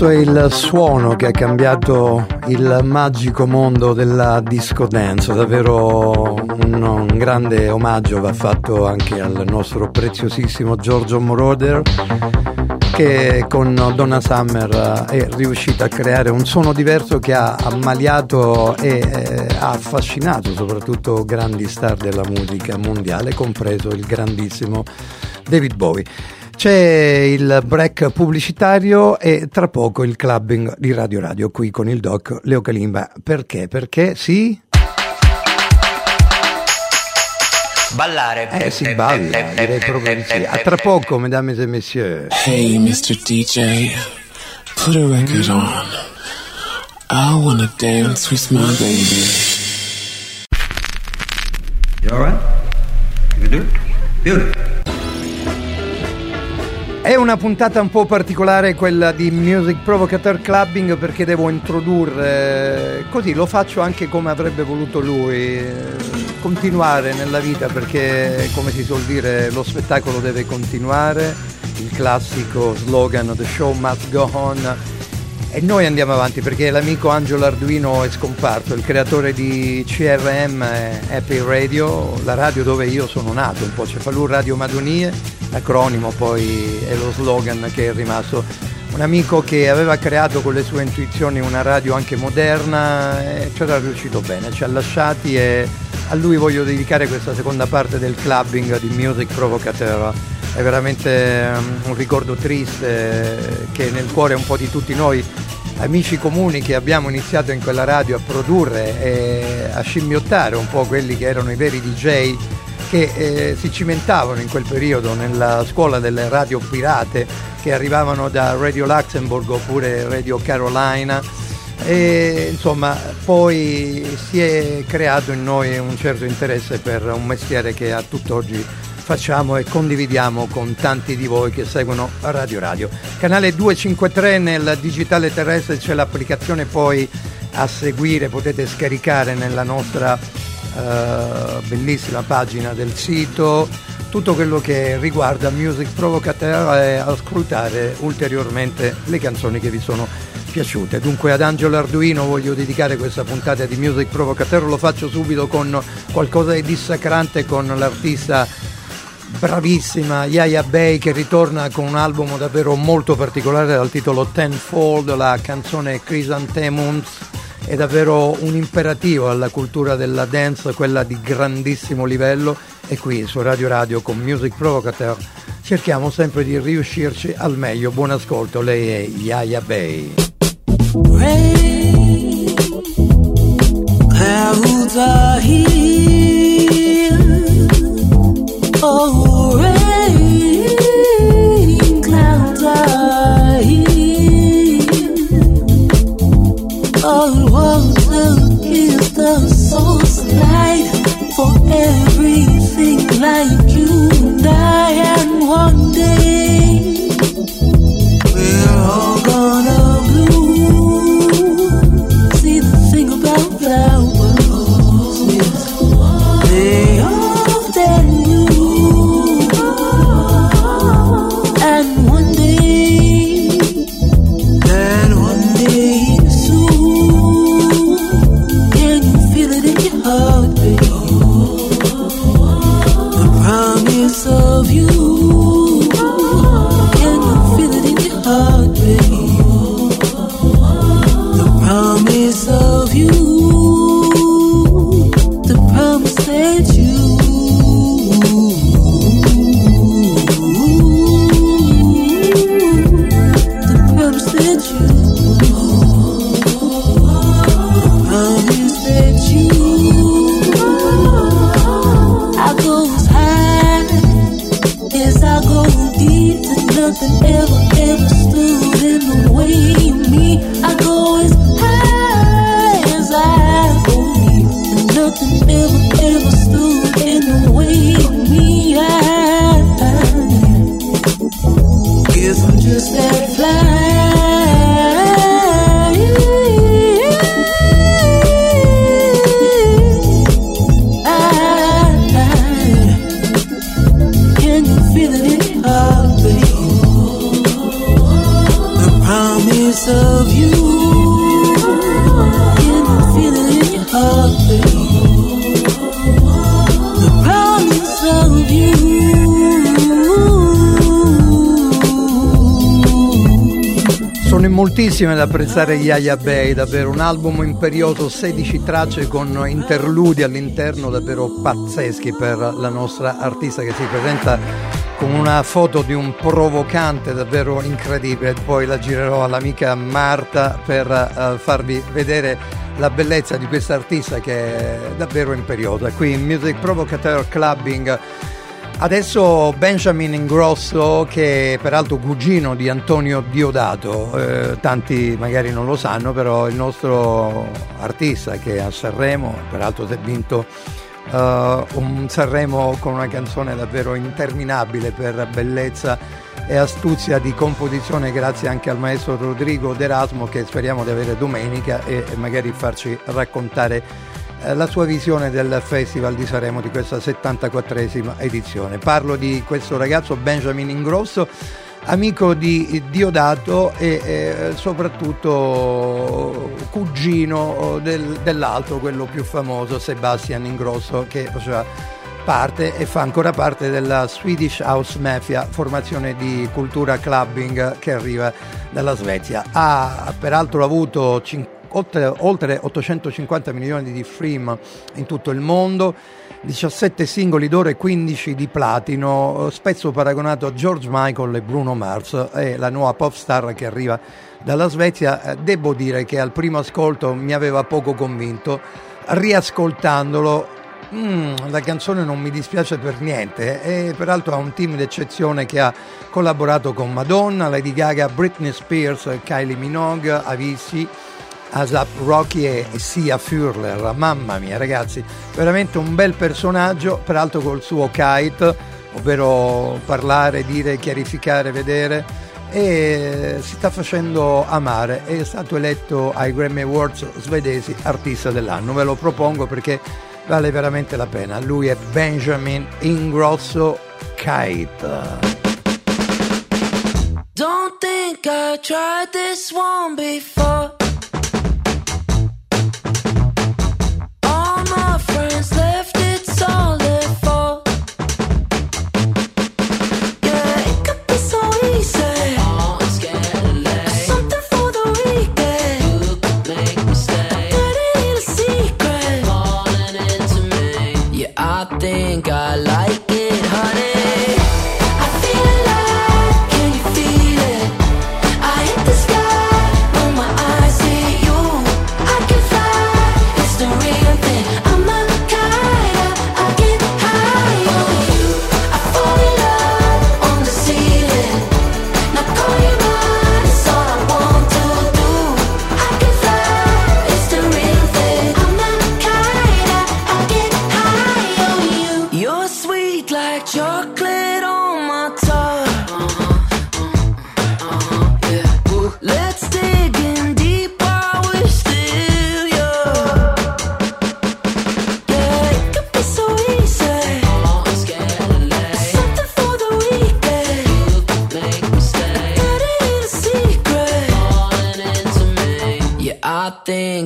Questo 0.00 0.08
è 0.08 0.22
il 0.22 0.50
suono 0.50 1.14
che 1.14 1.26
ha 1.26 1.30
cambiato 1.30 2.26
il 2.46 2.80
magico 2.84 3.46
mondo 3.46 3.92
della 3.92 4.40
disco 4.40 4.86
dance, 4.86 5.34
davvero 5.34 6.36
un, 6.64 6.82
un 6.82 7.06
grande 7.18 7.68
omaggio 7.68 8.18
va 8.18 8.32
fatto 8.32 8.86
anche 8.86 9.20
al 9.20 9.44
nostro 9.46 9.90
preziosissimo 9.90 10.76
Giorgio 10.76 11.20
Moroder 11.20 11.82
che 12.92 13.44
con 13.46 13.92
Donna 13.94 14.22
Summer 14.22 15.04
è 15.10 15.28
riuscito 15.32 15.84
a 15.84 15.88
creare 15.88 16.30
un 16.30 16.46
suono 16.46 16.72
diverso 16.72 17.18
che 17.18 17.34
ha 17.34 17.56
ammaliato 17.56 18.76
e 18.76 19.00
eh, 19.00 19.46
ha 19.58 19.70
affascinato 19.70 20.54
soprattutto 20.54 21.24
grandi 21.26 21.68
star 21.68 21.96
della 21.96 22.24
musica 22.26 22.78
mondiale, 22.78 23.34
compreso 23.34 23.88
il 23.88 24.06
grandissimo 24.06 24.82
David 25.46 25.74
Bowie. 25.74 26.04
C'è 26.60 27.24
il 27.26 27.62
break 27.64 28.10
pubblicitario 28.10 29.18
e 29.18 29.48
tra 29.50 29.68
poco 29.68 30.04
il 30.04 30.14
clubbing 30.14 30.74
di 30.76 30.92
Radio 30.92 31.18
Radio 31.18 31.48
qui 31.48 31.70
con 31.70 31.88
il 31.88 32.00
doc 32.00 32.40
Leo 32.42 32.60
Calimba. 32.60 33.10
Perché? 33.24 33.66
Perché 33.66 34.14
sì? 34.14 34.60
Ballare. 37.94 38.50
Eh 38.50 38.70
si 38.70 38.94
balla, 38.94 39.40
direi 39.54 39.78
proprio 39.78 40.14
di 40.16 40.22
sì. 40.22 40.44
A 40.46 40.58
tra 40.58 40.76
poco, 40.76 41.18
mesdames 41.18 41.56
et 41.60 41.66
messieurs. 41.66 42.26
Hey, 42.44 42.76
Mr. 42.76 43.16
DJ, 43.16 43.94
put 44.84 44.96
a 44.96 45.06
record 45.06 45.48
on. 45.48 45.66
I 47.08 47.32
wanna 47.42 47.72
dance 47.78 48.30
with 48.30 48.50
my 48.50 48.70
baby. 48.76 49.24
You 52.02 52.10
alright? 52.10 52.38
You 53.38 53.48
do 53.48 53.56
it? 53.62 53.66
Beautiful. 54.22 54.69
È 57.10 57.16
una 57.16 57.36
puntata 57.36 57.80
un 57.80 57.90
po' 57.90 58.06
particolare 58.06 58.76
quella 58.76 59.10
di 59.10 59.32
Music 59.32 59.78
Provocateur 59.82 60.40
Clubbing 60.40 60.96
perché 60.96 61.24
devo 61.24 61.48
introdurre, 61.48 63.04
così 63.10 63.34
lo 63.34 63.46
faccio 63.46 63.80
anche 63.80 64.08
come 64.08 64.30
avrebbe 64.30 64.62
voluto 64.62 65.00
lui, 65.00 65.60
continuare 66.40 67.12
nella 67.14 67.40
vita 67.40 67.66
perché 67.66 68.48
come 68.54 68.70
si 68.70 68.84
suol 68.84 69.02
dire 69.02 69.50
lo 69.50 69.64
spettacolo 69.64 70.20
deve 70.20 70.46
continuare, 70.46 71.34
il 71.78 71.90
classico 71.90 72.76
slogan 72.76 73.34
The 73.34 73.44
show 73.44 73.72
must 73.72 74.08
go 74.10 74.30
on 74.32 74.76
e 75.52 75.60
noi 75.60 75.84
andiamo 75.84 76.12
avanti 76.12 76.40
perché 76.40 76.70
l'amico 76.70 77.08
Angelo 77.08 77.44
Arduino 77.44 78.04
è 78.04 78.10
scomparso, 78.10 78.74
il 78.74 78.84
creatore 78.84 79.32
di 79.32 79.84
CRM 79.86 80.62
Happy 81.10 81.42
Radio, 81.42 82.14
la 82.22 82.34
radio 82.34 82.62
dove 82.62 82.86
io 82.86 83.08
sono 83.08 83.32
nato, 83.32 83.64
un 83.64 83.74
po' 83.74 83.84
Cefalù 83.84 84.26
Radio 84.26 84.54
Madonie, 84.54 85.12
l'acronimo 85.50 86.12
poi 86.16 86.78
è 86.88 86.94
lo 86.94 87.10
slogan 87.10 87.68
che 87.74 87.88
è 87.88 87.92
rimasto. 87.92 88.44
Un 88.92 89.00
amico 89.00 89.42
che 89.42 89.68
aveva 89.68 89.96
creato 89.96 90.40
con 90.40 90.54
le 90.54 90.62
sue 90.62 90.82
intuizioni 90.82 91.40
una 91.40 91.62
radio 91.62 91.94
anche 91.94 92.16
moderna 92.16 93.20
e 93.22 93.50
ci 93.54 93.62
era 93.62 93.78
riuscito 93.78 94.20
bene, 94.20 94.52
ci 94.52 94.62
ha 94.62 94.68
lasciati 94.68 95.36
e 95.36 95.68
a 96.08 96.14
lui 96.14 96.36
voglio 96.36 96.64
dedicare 96.64 97.08
questa 97.08 97.34
seconda 97.34 97.66
parte 97.66 97.98
del 97.98 98.14
clubbing 98.14 98.78
di 98.78 98.88
Music 98.88 99.32
Provocateur. 99.34 100.12
È 100.54 100.62
veramente 100.62 101.50
um, 101.54 101.80
un 101.84 101.94
ricordo 101.94 102.34
triste 102.34 103.68
che 103.72 103.90
nel 103.90 104.10
cuore 104.12 104.34
un 104.34 104.44
po' 104.44 104.56
di 104.56 104.68
tutti 104.68 104.94
noi 104.94 105.24
amici 105.78 106.18
comuni 106.18 106.60
che 106.60 106.74
abbiamo 106.74 107.08
iniziato 107.08 107.52
in 107.52 107.60
quella 107.62 107.84
radio 107.84 108.16
a 108.16 108.20
produrre 108.24 109.00
e 109.00 109.70
a 109.72 109.80
scimmiottare 109.80 110.56
un 110.56 110.68
po' 110.68 110.84
quelli 110.84 111.16
che 111.16 111.26
erano 111.26 111.50
i 111.50 111.56
veri 111.56 111.80
DJ 111.80 112.36
che 112.90 113.12
eh, 113.14 113.56
si 113.56 113.70
cimentavano 113.70 114.40
in 114.40 114.48
quel 114.48 114.64
periodo 114.68 115.14
nella 115.14 115.64
scuola 115.64 116.00
delle 116.00 116.28
radio 116.28 116.58
pirate 116.58 117.24
che 117.62 117.72
arrivavano 117.72 118.28
da 118.28 118.56
Radio 118.56 118.84
Luxembourg 118.84 119.48
oppure 119.48 120.08
Radio 120.08 120.38
Carolina. 120.38 121.22
E 121.84 122.48
insomma 122.50 122.94
poi 123.24 124.04
si 124.28 124.40
è 124.40 124.84
creato 124.86 125.32
in 125.32 125.44
noi 125.44 125.78
un 125.78 125.96
certo 125.96 126.24
interesse 126.24 126.78
per 126.78 127.04
un 127.04 127.24
mestiere 127.24 127.72
che 127.72 127.92
a 127.92 128.02
tutt'oggi 128.02 128.66
facciamo 129.00 129.56
e 129.56 129.64
condividiamo 129.64 130.46
con 130.46 130.74
tanti 130.74 131.16
di 131.16 131.26
voi 131.26 131.50
che 131.50 131.64
seguono 131.64 132.10
Radio 132.20 132.60
Radio. 132.60 132.88
Canale 133.18 133.54
253 133.54 134.38
nel 134.38 134.78
digitale 134.80 135.32
terrestre 135.32 135.78
c'è 135.78 135.94
l'applicazione 135.94 136.66
poi 136.66 137.08
a 137.52 137.66
seguire, 137.66 138.28
potete 138.28 138.66
scaricare 138.66 139.34
nella 139.34 139.64
nostra 139.64 140.16
uh, 140.16 141.60
bellissima 141.66 142.22
pagina 142.22 142.72
del 142.72 142.94
sito 142.94 143.68
tutto 144.10 144.34
quello 144.34 144.60
che 144.60 144.98
riguarda 144.98 145.50
Music 145.50 145.88
Provocateur 145.94 146.74
e 146.82 146.96
ascoltare 146.96 147.94
ulteriormente 148.00 148.96
le 149.04 149.18
canzoni 149.18 149.60
che 149.60 149.70
vi 149.70 149.78
sono 149.78 150.06
piaciute. 150.50 150.98
Dunque 150.98 151.30
ad 151.30 151.40
Angelo 151.40 151.78
Arduino 151.78 152.26
voglio 152.26 152.54
dedicare 152.54 152.96
questa 152.96 153.22
puntata 153.22 153.64
di 153.66 153.76
Music 153.76 154.08
Provocateur, 154.08 154.64
lo 154.64 154.76
faccio 154.76 155.08
subito 155.08 155.46
con 155.46 155.80
qualcosa 156.12 156.52
di 156.52 156.62
dissacrante 156.62 157.46
con 157.46 157.66
l'artista 157.78 158.46
bravissima 159.38 160.24
Yaya 160.26 160.62
Bay 160.62 160.98
che 160.98 161.12
ritorna 161.12 161.70
con 161.70 161.86
un 161.86 161.96
album 161.96 162.36
davvero 162.36 162.74
molto 162.74 163.16
particolare 163.16 163.74
dal 163.74 163.90
titolo 163.90 164.26
Tenfold, 164.26 165.14
la 165.14 165.38
canzone 165.40 166.02
Chrysanthemums 166.02 167.08
è 167.64 167.76
davvero 167.76 168.36
un 168.42 168.56
imperativo 168.56 169.30
alla 169.30 169.48
cultura 169.48 169.94
della 169.94 170.24
dance, 170.24 170.72
quella 170.74 171.04
di 171.04 171.18
grandissimo 171.20 172.04
livello 172.04 172.56
e 172.88 172.98
qui 172.98 173.26
su 173.26 173.40
Radio 173.42 173.68
Radio 173.68 174.00
con 174.00 174.18
Music 174.18 174.54
Provocateur 174.56 175.16
cerchiamo 175.62 176.10
sempre 176.10 176.42
di 176.42 176.58
riuscirci 176.58 177.32
al 177.36 177.56
meglio. 177.56 177.92
Buon 177.92 178.10
ascolto, 178.10 178.60
lei 178.60 178.88
è 178.88 179.08
Yaya 179.08 179.60
Bay. 179.60 180.12
Rain, 181.12 182.54
in 314.50 314.56
moltissime 314.56 315.12
ad 315.12 315.20
apprezzare 315.20 315.76
Yaya 315.76 316.16
Bay, 316.16 316.54
davvero 316.54 316.90
un 316.90 316.98
album 316.98 317.44
imperioso, 317.44 318.08
16 318.08 318.64
tracce 318.64 319.06
con 319.06 319.44
interludi 319.48 320.24
all'interno 320.24 320.90
davvero 320.90 321.28
pazzeschi 321.40 322.12
per 322.12 322.36
la 322.36 322.68
nostra 322.68 323.18
artista 323.18 323.62
che 323.62 323.72
si 323.72 323.84
presenta 323.84 324.40
con 324.96 325.12
una 325.12 325.40
foto 325.44 325.82
di 325.82 325.92
un 325.92 326.16
provocante 326.16 327.14
davvero 327.14 327.62
incredibile. 327.62 328.34
Poi 328.44 328.66
la 328.66 328.80
girerò 328.80 329.22
all'amica 329.22 329.76
Marta 329.76 330.58
per 330.66 330.90
eh, 330.90 331.38
farvi 331.38 331.80
vedere 331.92 332.36
la 332.78 332.90
bellezza 332.90 333.36
di 333.36 333.46
questa 333.46 333.74
artista 333.74 334.18
che 334.18 334.56
è 334.56 334.78
davvero 334.96 335.32
imperiosa. 335.32 335.92
Qui 335.92 336.12
in 336.12 336.26
Music 336.26 336.58
Provocateur 336.58 337.28
Clubbing 337.28 337.98
Adesso 338.82 339.52
Benjamin 339.58 340.14
Ingrosso, 340.14 341.06
che 341.06 341.52
è 341.52 341.58
peraltro 341.58 341.98
cugino 341.98 342.54
di 342.54 342.70
Antonio 342.70 343.22
Diodato, 343.30 344.16
eh, 344.18 344.58
tanti 344.58 345.16
magari 345.18 345.52
non 345.52 345.66
lo 345.66 345.76
sanno, 345.76 346.14
però 346.14 346.48
il 346.48 346.54
nostro 346.54 347.46
artista 347.78 348.38
che 348.38 348.58
a 348.58 348.70
Sanremo, 348.70 349.34
peraltro 349.50 349.86
si 349.86 349.92
è 349.92 349.98
vinto 349.98 350.46
eh, 351.10 351.64
un 351.74 352.06
Sanremo 352.08 352.74
con 352.80 352.94
una 352.94 353.06
canzone 353.06 353.54
davvero 353.54 353.94
interminabile 353.94 354.92
per 354.92 355.28
bellezza 355.30 355.98
e 356.46 356.56
astuzia 356.56 357.18
di 357.18 357.34
composizione, 357.34 358.12
grazie 358.12 358.48
anche 358.48 358.70
al 358.70 358.78
maestro 358.78 359.18
Rodrigo 359.18 359.74
D'Erasmo 359.74 360.24
che 360.24 360.46
speriamo 360.46 360.84
di 360.84 360.90
avere 360.90 361.18
domenica 361.18 361.84
e 361.84 362.02
magari 362.16 362.50
farci 362.50 362.98
raccontare 363.04 364.09
la 364.54 364.66
sua 364.66 364.84
visione 364.84 365.30
del 365.30 365.60
Festival 365.64 366.14
di 366.14 366.26
Sanremo 366.26 366.60
di 366.60 366.70
questa 366.70 366.96
74esima 366.96 368.14
edizione. 368.18 368.78
Parlo 368.78 369.16
di 369.16 369.42
questo 369.46 369.76
ragazzo 369.76 370.16
Benjamin 370.16 370.70
Ingrosso, 370.70 371.28
amico 371.84 372.34
di 372.34 372.82
Diodato 372.90 373.72
e 373.76 374.00
eh, 374.04 374.52
soprattutto 374.54 376.52
cugino 376.70 377.78
del- 377.82 378.18
dell'altro, 378.22 378.78
quello 378.78 379.04
più 379.06 379.24
famoso, 379.24 379.78
Sebastian 379.78 380.44
Ingrosso, 380.46 381.06
che 381.08 381.24
faceva 381.32 381.64
parte 382.24 382.76
e 382.76 382.84
fa 382.86 383.00
ancora 383.00 383.32
parte 383.32 383.70
della 383.70 384.06
Swedish 384.06 384.60
House 384.60 384.98
Mafia, 384.98 385.46
formazione 385.48 386.14
di 386.16 386.48
cultura 386.52 386.98
clubbing 386.98 387.78
che 387.78 387.92
arriva 387.92 388.32
dalla 388.70 388.94
Svezia. 388.94 389.44
Ha 389.52 390.12
peraltro 390.18 390.62
avuto 390.64 391.20
cin- 391.22 391.46
oltre, 391.70 392.12
oltre 392.18 392.58
850 392.60 393.52
milioni 393.52 393.92
di 393.92 394.04
stream 394.04 394.56
in 394.94 395.06
tutto 395.06 395.30
il 395.30 395.40
mondo, 395.40 395.94
17 396.42 397.04
singoli 397.04 397.48
d'oro 397.48 397.68
e 397.68 397.76
15 397.76 398.34
di 398.34 398.48
platino, 398.48 399.48
eh, 399.48 399.50
spesso 399.50 399.90
paragonato 399.90 400.46
a 400.46 400.54
George 400.54 400.88
Michael 400.90 401.34
e 401.36 401.42
Bruno 401.42 401.74
Mars, 401.74 402.14
è 402.32 402.56
la 402.56 402.70
nuova 402.70 402.94
pop 402.94 403.12
star 403.12 403.52
che 403.54 403.66
arriva 403.66 403.98
dalla 404.42 404.68
Svezia. 404.68 405.22
Eh, 405.22 405.36
Devo 405.36 405.74
dire 405.74 406.04
che 406.04 406.18
al 406.18 406.32
primo 406.32 406.58
ascolto 406.58 407.14
mi 407.14 407.34
aveva 407.34 407.64
poco 407.64 407.94
convinto, 407.94 408.60
riascoltandolo 409.06 410.58
Mm, 410.92 411.36
la 411.50 411.60
canzone 411.60 412.02
non 412.02 412.18
mi 412.18 412.30
dispiace 412.30 412.76
per 412.76 413.00
niente 413.00 413.62
e 413.62 413.94
peraltro 413.96 414.34
ha 414.34 414.38
un 414.38 414.52
team 414.52 414.74
d'eccezione 414.74 415.46
che 415.46 415.60
ha 415.60 415.72
collaborato 416.10 416.72
con 416.72 416.92
Madonna, 416.92 417.48
Lady 417.48 417.72
Gaga, 417.72 418.08
Britney 418.08 418.50
Spears, 418.50 419.08
Kylie 419.22 419.54
Minogue, 419.54 420.10
Avicii, 420.10 420.88
Asap 421.50 421.88
Rocky 422.04 422.46
e 422.46 422.66
Sia 422.76 423.18
Furler. 423.18 423.92
Mamma 423.94 424.38
mia 424.38 424.56
ragazzi, 424.56 425.04
veramente 425.34 425.78
un 425.78 425.94
bel 425.94 426.14
personaggio, 426.14 427.00
peraltro 427.04 427.40
col 427.40 427.62
suo 427.62 427.90
kite, 427.90 428.56
ovvero 428.94 429.78
parlare, 429.84 430.44
dire, 430.44 430.78
chiarificare, 430.78 431.52
vedere 431.52 432.28
e 432.52 433.38
si 433.40 433.54
sta 433.54 433.70
facendo 433.70 434.44
amare 434.44 435.04
è 435.06 435.22
stato 435.22 435.54
eletto 435.54 436.12
ai 436.12 436.34
Grammy 436.34 436.62
Awards 436.62 437.06
svedesi 437.20 437.72
artista 437.82 438.32
dell'anno 438.32 438.72
ve 438.72 438.82
lo 438.82 438.96
propongo 438.96 439.46
perché 439.46 439.78
vale 440.26 440.50
veramente 440.50 440.96
la 440.96 441.06
pena 441.06 441.38
lui 441.38 441.68
è 441.68 441.76
Benjamin 441.92 442.66
Ingrosso 442.80 443.78
Kite 444.16 445.38
Don't 447.40 447.80
think 447.80 448.26
I 448.26 448.58
tried 448.58 449.12
this 449.12 449.50
one 449.50 449.94
before. 449.94 450.69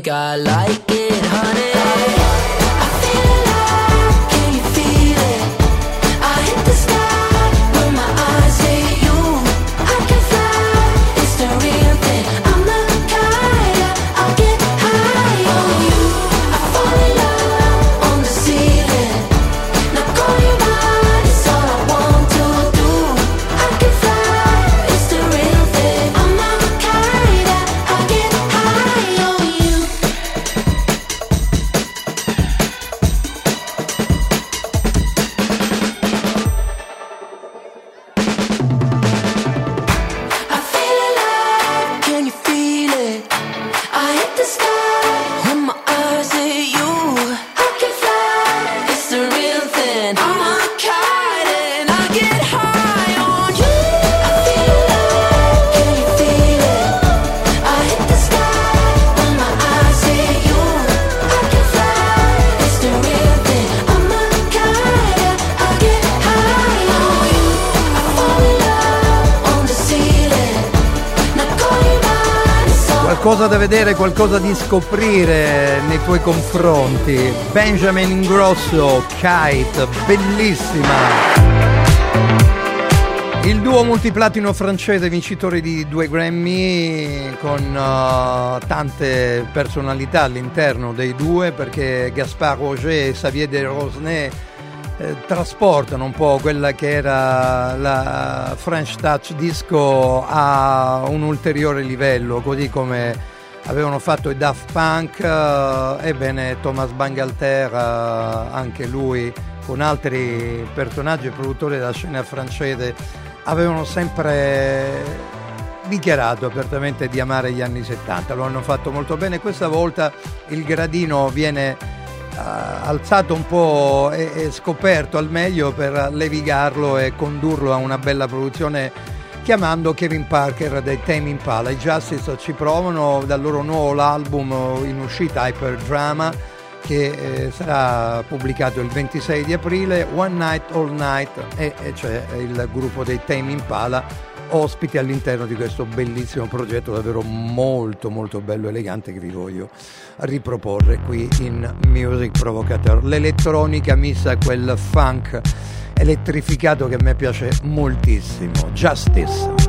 I 0.06 0.43
Qualcosa 73.24 73.48
da 73.48 73.56
vedere, 73.56 73.94
qualcosa 73.94 74.38
di 74.38 74.54
scoprire 74.54 75.80
nei 75.88 75.98
tuoi 76.04 76.20
confronti. 76.20 77.32
Benjamin 77.52 78.10
Ingrosso, 78.10 79.02
Kite, 79.18 79.88
bellissima. 80.06 80.94
Il 83.44 83.62
duo 83.62 83.82
multiplatino 83.82 84.52
francese 84.52 85.08
vincitore 85.08 85.62
di 85.62 85.88
due 85.88 86.06
Grammy 86.06 87.34
con 87.40 87.60
uh, 87.60 88.58
tante 88.66 89.48
personalità 89.50 90.24
all'interno 90.24 90.92
dei 90.92 91.14
due 91.14 91.52
perché 91.52 92.12
Gaspard 92.14 92.60
Roger 92.60 93.08
e 93.08 93.12
Xavier 93.12 93.48
de 93.48 93.62
Rosnay 93.62 94.30
eh, 94.98 95.16
trasportano 95.26 96.04
un 96.04 96.12
po' 96.12 96.38
quella 96.40 96.72
che 96.72 96.90
era 96.92 97.76
la 97.76 98.54
French 98.56 98.96
Touch 98.96 99.34
Disco 99.34 100.24
a 100.26 101.02
un 101.08 101.22
ulteriore 101.22 101.82
livello, 101.82 102.40
così 102.40 102.68
come 102.70 103.32
avevano 103.64 103.98
fatto 103.98 104.30
i 104.30 104.36
Daft 104.36 104.72
Punk, 104.72 105.20
eh, 105.20 106.08
ebbene 106.08 106.60
Thomas 106.60 106.90
Bangalter, 106.90 107.72
eh, 107.72 108.54
anche 108.54 108.86
lui 108.86 109.32
con 109.66 109.80
altri 109.80 110.68
personaggi 110.74 111.26
e 111.26 111.30
produttori 111.30 111.76
della 111.76 111.92
scena 111.92 112.22
francese, 112.22 112.94
avevano 113.44 113.84
sempre 113.84 115.32
dichiarato 115.86 116.46
apertamente 116.46 117.08
di 117.08 117.20
amare 117.20 117.52
gli 117.52 117.62
anni 117.62 117.82
70, 117.82 118.34
lo 118.34 118.44
hanno 118.44 118.62
fatto 118.62 118.90
molto 118.90 119.16
bene, 119.16 119.40
questa 119.40 119.68
volta 119.68 120.12
il 120.48 120.64
gradino 120.64 121.28
viene 121.28 121.76
alzato 122.36 123.34
un 123.34 123.46
po' 123.46 124.10
e, 124.12 124.30
e 124.34 124.50
scoperto 124.50 125.18
al 125.18 125.30
meglio 125.30 125.72
per 125.72 126.10
levigarlo 126.12 126.98
e 126.98 127.14
condurlo 127.16 127.72
a 127.72 127.76
una 127.76 127.98
bella 127.98 128.26
produzione 128.26 128.92
chiamando 129.42 129.92
Kevin 129.92 130.26
Parker 130.26 130.80
dei 130.82 131.00
Tame 131.04 131.28
Impala. 131.28 131.70
I 131.70 131.76
Justice 131.76 132.36
ci 132.38 132.52
provano 132.52 133.22
dal 133.26 133.40
loro 133.40 133.62
nuovo 133.62 134.00
album 134.00 134.50
in 134.84 135.00
uscita 135.00 135.46
Hyper 135.46 135.76
Drama 135.76 136.32
che 136.80 137.06
eh, 137.06 137.50
sarà 137.50 138.22
pubblicato 138.26 138.80
il 138.80 138.88
26 138.88 139.44
di 139.44 139.52
aprile, 139.54 140.06
One 140.14 140.34
Night 140.34 140.70
All 140.72 140.92
Night 140.92 141.30
e, 141.56 141.74
e 141.82 141.92
c'è 141.92 142.24
il 142.36 142.68
gruppo 142.72 143.04
dei 143.04 143.20
Tame 143.24 143.52
Impala 143.52 144.32
ospiti 144.50 144.98
all'interno 144.98 145.46
di 145.46 145.54
questo 145.54 145.84
bellissimo 145.84 146.46
progetto 146.46 146.92
davvero 146.92 147.22
molto 147.22 148.10
molto 148.10 148.40
bello 148.40 148.66
e 148.66 148.70
elegante 148.70 149.12
che 149.12 149.18
vi 149.18 149.30
voglio 149.30 149.68
riproporre 150.16 150.98
qui 151.06 151.28
in 151.40 151.74
Music 151.88 152.38
Provocateur. 152.38 153.04
L'elettronica 153.04 153.94
missa 153.94 154.36
quel 154.36 154.74
funk 154.76 155.40
elettrificato 155.94 156.88
che 156.88 156.94
a 156.94 157.02
me 157.02 157.14
piace 157.14 157.50
moltissimo. 157.62 158.70
Justice. 158.72 159.63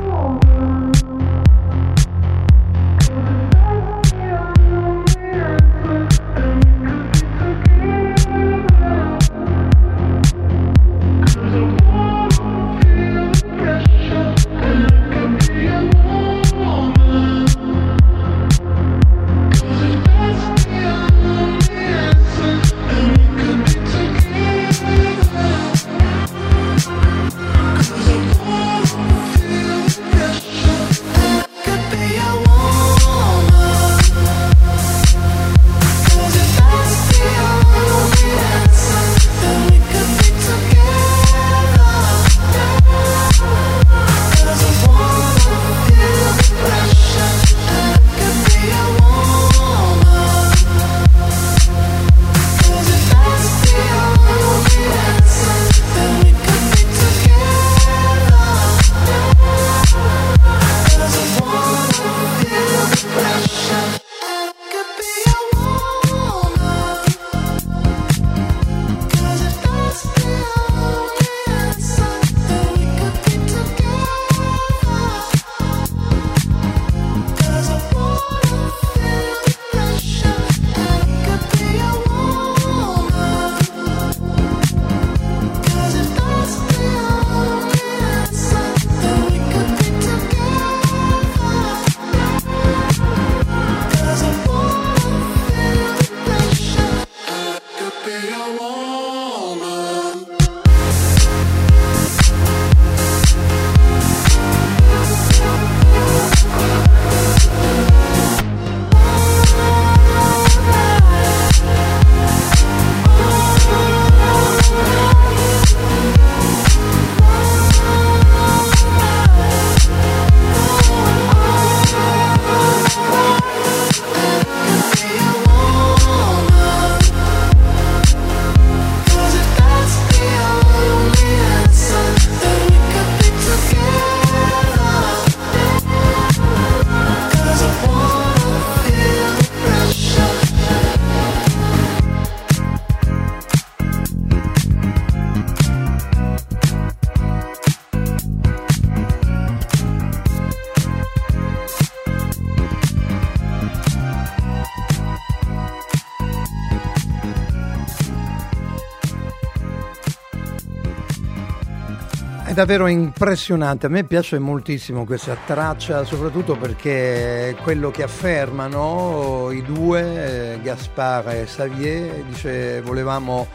Davvero 162.56 162.86
impressionante, 162.86 163.84
a 163.84 163.90
me 163.90 164.04
piace 164.04 164.38
moltissimo 164.38 165.04
questa 165.04 165.36
traccia, 165.44 166.04
soprattutto 166.04 166.56
perché 166.56 167.54
quello 167.62 167.90
che 167.90 168.02
affermano 168.02 169.50
i 169.50 169.60
due, 169.60 170.54
eh, 170.54 170.60
Gaspar 170.62 171.28
e 171.34 171.44
Xavier, 171.44 172.24
dice 172.24 172.80
volevamo 172.80 173.46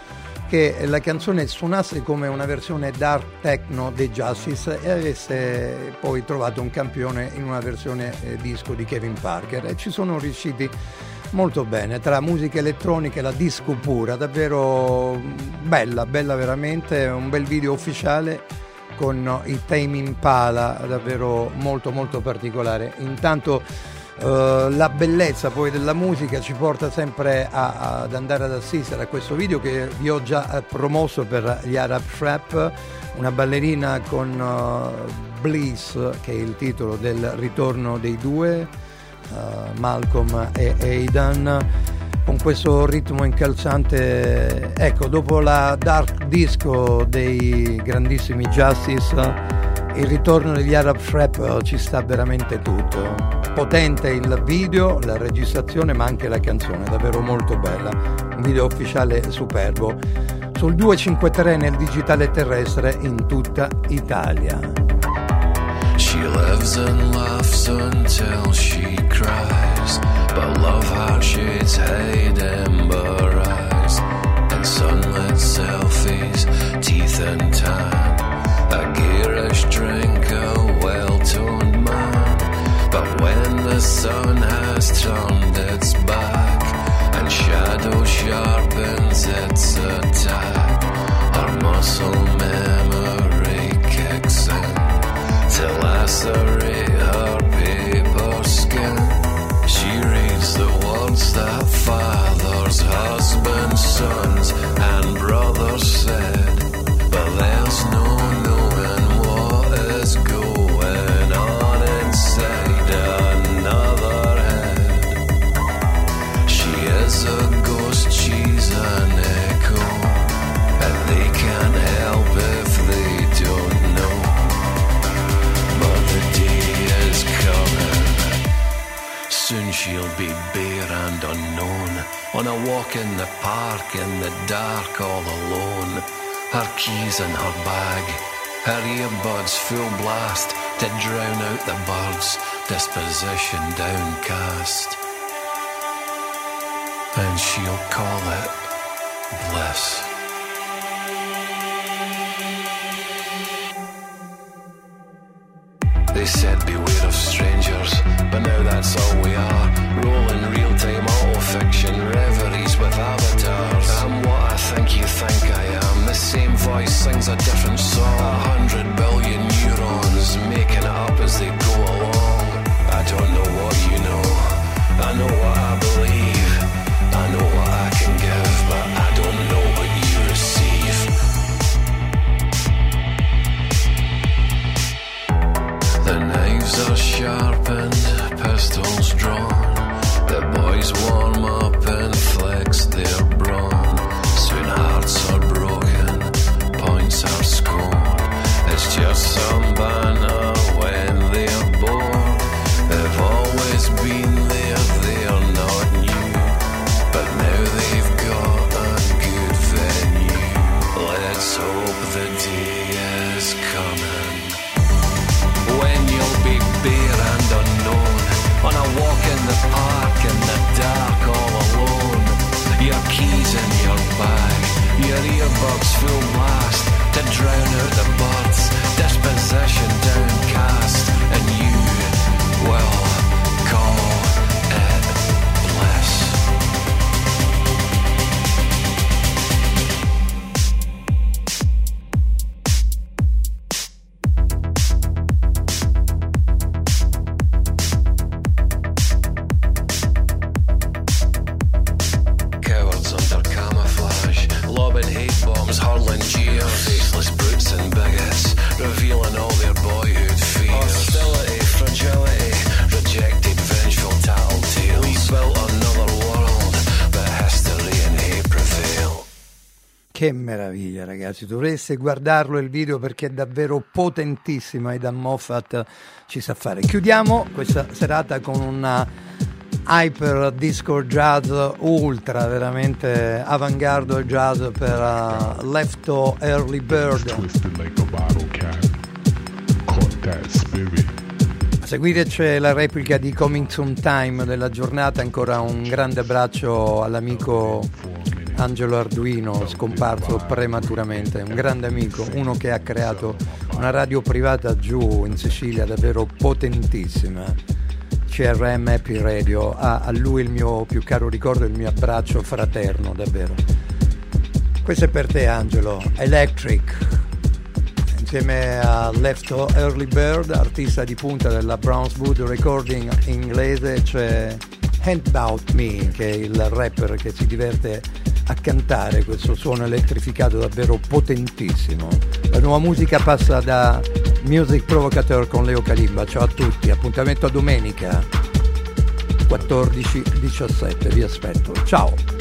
che 0.47 0.85
la 0.85 0.99
canzone 0.99 1.47
suonasse 1.47 2.03
come 2.03 2.27
una 2.27 2.45
versione 2.45 2.91
dark 2.91 3.41
techno 3.41 3.89
dei 3.89 4.11
Justice 4.11 4.79
e 4.83 4.91
avesse 4.91 5.95
poi 5.99 6.23
trovato 6.23 6.61
un 6.61 6.69
campione 6.69 7.31
in 7.33 7.45
una 7.45 7.59
versione 7.59 8.13
eh, 8.21 8.35
disco 8.35 8.75
di 8.75 8.85
Kevin 8.85 9.15
Parker. 9.19 9.65
E 9.65 9.75
ci 9.77 9.89
sono 9.89 10.19
riusciti 10.19 10.69
molto 11.31 11.65
bene 11.65 11.99
tra 11.99 12.21
musica 12.21 12.59
elettronica 12.59 13.17
e 13.17 13.23
la 13.23 13.31
disco 13.31 13.73
pura. 13.73 14.15
Davvero 14.15 15.19
bella 15.63 16.05
bella 16.05 16.35
veramente. 16.35 17.07
Un 17.07 17.31
bel 17.31 17.45
video 17.45 17.73
ufficiale 17.73 18.60
con 19.01 19.41
i 19.45 19.59
Tame 19.65 19.97
Impala 19.97 20.79
davvero 20.87 21.49
molto 21.55 21.89
molto 21.89 22.21
particolare. 22.21 22.93
Intanto 22.99 23.63
eh, 24.19 24.67
la 24.69 24.89
bellezza 24.89 25.49
poi 25.49 25.71
della 25.71 25.93
musica 25.93 26.39
ci 26.39 26.53
porta 26.53 26.91
sempre 26.91 27.47
a- 27.51 28.01
ad 28.01 28.13
andare 28.13 28.43
ad 28.43 28.51
assistere 28.51 29.01
a 29.01 29.07
questo 29.07 29.33
video 29.33 29.59
che 29.59 29.89
vi 29.97 30.11
ho 30.11 30.21
già 30.21 30.57
eh, 30.57 30.61
promosso 30.61 31.25
per 31.25 31.61
gli 31.63 31.77
Arab 31.77 32.03
Trap 32.15 32.71
una 33.15 33.31
ballerina 33.31 33.99
con 34.07 34.39
eh, 34.39 35.11
Bliss 35.41 35.93
che 36.21 36.31
è 36.31 36.35
il 36.35 36.55
titolo 36.55 36.95
del 36.95 37.31
ritorno 37.37 37.97
dei 37.97 38.17
due 38.17 38.89
Uh, 39.31 39.79
Malcolm 39.79 40.49
e 40.57 40.75
Aidan 40.81 41.65
con 42.25 42.37
questo 42.41 42.85
ritmo 42.85 43.23
incalzante 43.23 44.73
ecco 44.73 45.07
dopo 45.07 45.39
la 45.39 45.75
dark 45.77 46.25
disco 46.25 47.05
dei 47.07 47.81
grandissimi 47.83 48.45
Justice 48.45 49.59
il 49.95 50.05
ritorno 50.05 50.53
degli 50.53 50.73
Arab 50.73 50.97
Trap 50.97 51.61
ci 51.63 51.77
sta 51.77 52.01
veramente 52.01 52.59
tutto. 52.59 53.15
Potente 53.53 54.09
il 54.09 54.41
video 54.45 54.99
la 55.03 55.17
registrazione 55.17 55.93
ma 55.93 56.05
anche 56.05 56.29
la 56.29 56.39
canzone 56.39 56.85
davvero 56.85 57.19
molto 57.19 57.57
bella. 57.57 57.89
Un 58.35 58.41
video 58.41 58.65
ufficiale 58.65 59.29
superbo. 59.29 59.97
Sul 60.57 60.75
253 60.75 61.57
nel 61.57 61.75
digitale 61.75 62.31
terrestre 62.31 62.97
in 63.01 63.25
tutta 63.27 63.67
Italia. 63.89 64.59
She 65.97 66.19
lives 66.19 66.77
and 66.77 67.13
laughs 67.13 67.67
until 67.67 68.53
she 68.53 68.95
cries. 69.07 69.60
But 70.35 70.57
love 70.61 70.83
heart 70.85 71.23
shades 71.23 71.75
hide 71.77 72.39
ember 72.39 73.39
eyes. 73.45 73.99
And 74.53 74.65
sunlit 74.65 75.37
selfies, 75.55 76.41
teeth 76.81 77.19
and 77.19 77.53
tan. 77.53 78.19
A 78.79 78.93
garish 78.95 79.63
drink, 79.65 80.31
a 80.31 80.79
well 80.83 81.19
toned 81.19 81.83
man. 81.83 82.37
But 82.91 83.21
when 83.21 83.57
the 83.63 83.79
sun 83.79 84.37
has 84.37 85.01
turned 85.01 85.57
its 85.57 85.93
back 86.05 86.61
and 87.15 87.31
shadow 87.31 88.03
sharpens 88.03 89.25
its 89.25 89.77
attack, 89.77 90.83
her 91.35 91.59
muscle 91.61 92.23
memory 92.45 93.69
kicks 93.95 94.47
in 94.47 94.75
to 95.55 95.65
lacerate 95.83 96.90
the 141.65 141.77
birds. 141.85 142.37
Disposition 142.67 143.59
downcast. 143.77 144.97
And 147.17 147.39
she'll 147.39 147.83
call 147.89 148.21
it 148.39 148.49
bliss. 149.51 150.03
They 156.13 156.25
said 156.25 156.65
beware 156.65 157.05
of 157.05 157.13
strangers, 157.13 157.93
but 158.31 158.39
now 158.39 158.63
that's 158.63 158.95
all 159.01 159.21
we 159.21 159.33
are. 159.35 159.67
Rolling 160.03 160.43
real 160.53 160.75
time 160.77 161.05
auto 161.05 161.39
fiction 161.39 161.95
reveries 162.09 162.77
with 162.77 162.93
avatars. 162.93 163.89
I'm 164.01 164.21
what 164.23 164.51
I 164.51 164.57
think 164.57 164.97
you 164.97 165.03
think 165.03 165.57
I 165.57 165.63
am. 165.63 166.05
The 166.05 166.13
same 166.13 166.55
voice 166.55 166.93
sings 166.93 167.27
a 167.27 167.35
different 167.37 167.70
boys 190.71 190.93
warm 191.03 191.43
up 191.43 191.85
and 191.87 192.15
flex 192.15 192.85
their. 192.85 193.05
Soon 194.47 194.67
hearts 194.79 195.29
are 195.31 195.39
broken, 195.39 196.19
points 196.79 197.23
are 197.25 197.43
scored. 197.43 198.21
It's 198.71 198.95
just 198.95 199.33
some 199.33 199.70
meraviglia 270.51 271.05
ragazzi, 271.05 271.45
dovreste 271.45 271.95
guardarlo 271.95 272.57
il 272.57 272.69
video 272.69 272.99
perché 272.99 273.27
è 273.27 273.29
davvero 273.29 273.81
potentissimo 273.89 274.89
Aidan 274.89 275.15
Moffat 275.15 275.85
ci 276.27 276.41
sa 276.41 276.53
fare. 276.53 276.81
Chiudiamo 276.81 277.47
questa 277.53 277.85
serata 277.91 278.41
con 278.41 278.59
una 278.59 279.07
hyper 279.87 280.51
disco 280.51 281.03
jazz 281.03 281.49
ultra, 281.79 282.45
veramente 282.47 283.41
avanguardo 283.45 284.21
jazz 284.23 284.59
per 284.77 284.99
uh, 284.99 285.71
Lefto 285.71 286.35
Early 286.39 286.81
Bird. 286.81 287.29
A 291.81 291.85
seguire 291.85 292.25
c'è 292.25 292.59
la 292.59 292.73
replica 292.73 293.17
di 293.17 293.33
Coming 293.33 293.67
Soon 293.69 293.93
Time 293.93 294.43
della 294.43 294.69
giornata, 294.69 295.21
ancora 295.21 295.61
un 295.61 295.83
grande 295.83 296.19
abbraccio 296.19 297.03
all'amico 297.03 297.87
Angelo 298.61 298.99
Arduino, 298.99 299.65
scomparso 299.65 300.35
prematuramente, 300.47 301.41
un 301.41 301.55
grande 301.55 301.87
amico, 301.87 302.27
uno 302.33 302.53
che 302.53 302.69
ha 302.69 302.77
creato 302.77 303.35
una 303.73 303.89
radio 303.89 304.21
privata 304.21 304.75
giù 304.75 305.25
in 305.25 305.35
Sicilia 305.35 305.83
davvero 305.83 306.27
potentissima. 306.37 307.43
CRM 308.29 308.87
Happy 308.87 309.17
Radio, 309.17 309.75
ha 309.75 310.01
a 310.01 310.11
lui 310.11 310.43
il 310.43 310.51
mio 310.51 310.85
più 310.85 311.01
caro 311.03 311.27
ricordo, 311.27 311.65
il 311.65 311.75
mio 311.75 311.87
abbraccio 311.89 312.43
fraterno, 312.43 313.13
davvero. 313.15 313.55
Questo 314.83 315.05
è 315.05 315.07
per 315.07 315.25
te 315.25 315.47
Angelo, 315.47 315.99
Electric. 316.17 316.97
Insieme 318.19 318.77
a 318.79 319.11
Lefto 319.11 319.69
Early 319.69 320.05
Bird, 320.05 320.51
artista 320.51 321.03
di 321.03 321.15
punta 321.15 321.49
della 321.49 321.77
Brownswood 321.77 322.41
Recording 322.41 323.11
inglese, 323.25 324.03
c'è 324.03 324.55
Handout 325.01 325.71
Me, 325.71 326.09
che 326.09 326.29
è 326.29 326.33
il 326.35 326.63
rapper 326.69 327.15
che 327.15 327.31
si 327.31 327.47
diverte 327.47 328.29
a 328.51 328.55
cantare 328.59 329.23
questo 329.23 329.55
suono 329.55 329.85
elettrificato 329.85 330.59
davvero 330.59 330.99
potentissimo. 331.07 332.09
La 332.51 332.59
nuova 332.59 332.79
musica 332.79 333.19
passa 333.19 333.61
da 333.61 334.01
Music 334.43 334.83
Provocateur 334.83 335.47
con 335.47 335.63
Leo 335.63 335.81
Kalimba. 335.81 336.25
Ciao 336.25 336.43
a 336.43 336.47
tutti, 336.47 336.91
appuntamento 336.91 337.45
a 337.45 337.49
domenica 337.49 338.23
14-17, 339.47 341.13
vi 341.13 341.23
aspetto. 341.23 341.73
Ciao! 341.85 342.40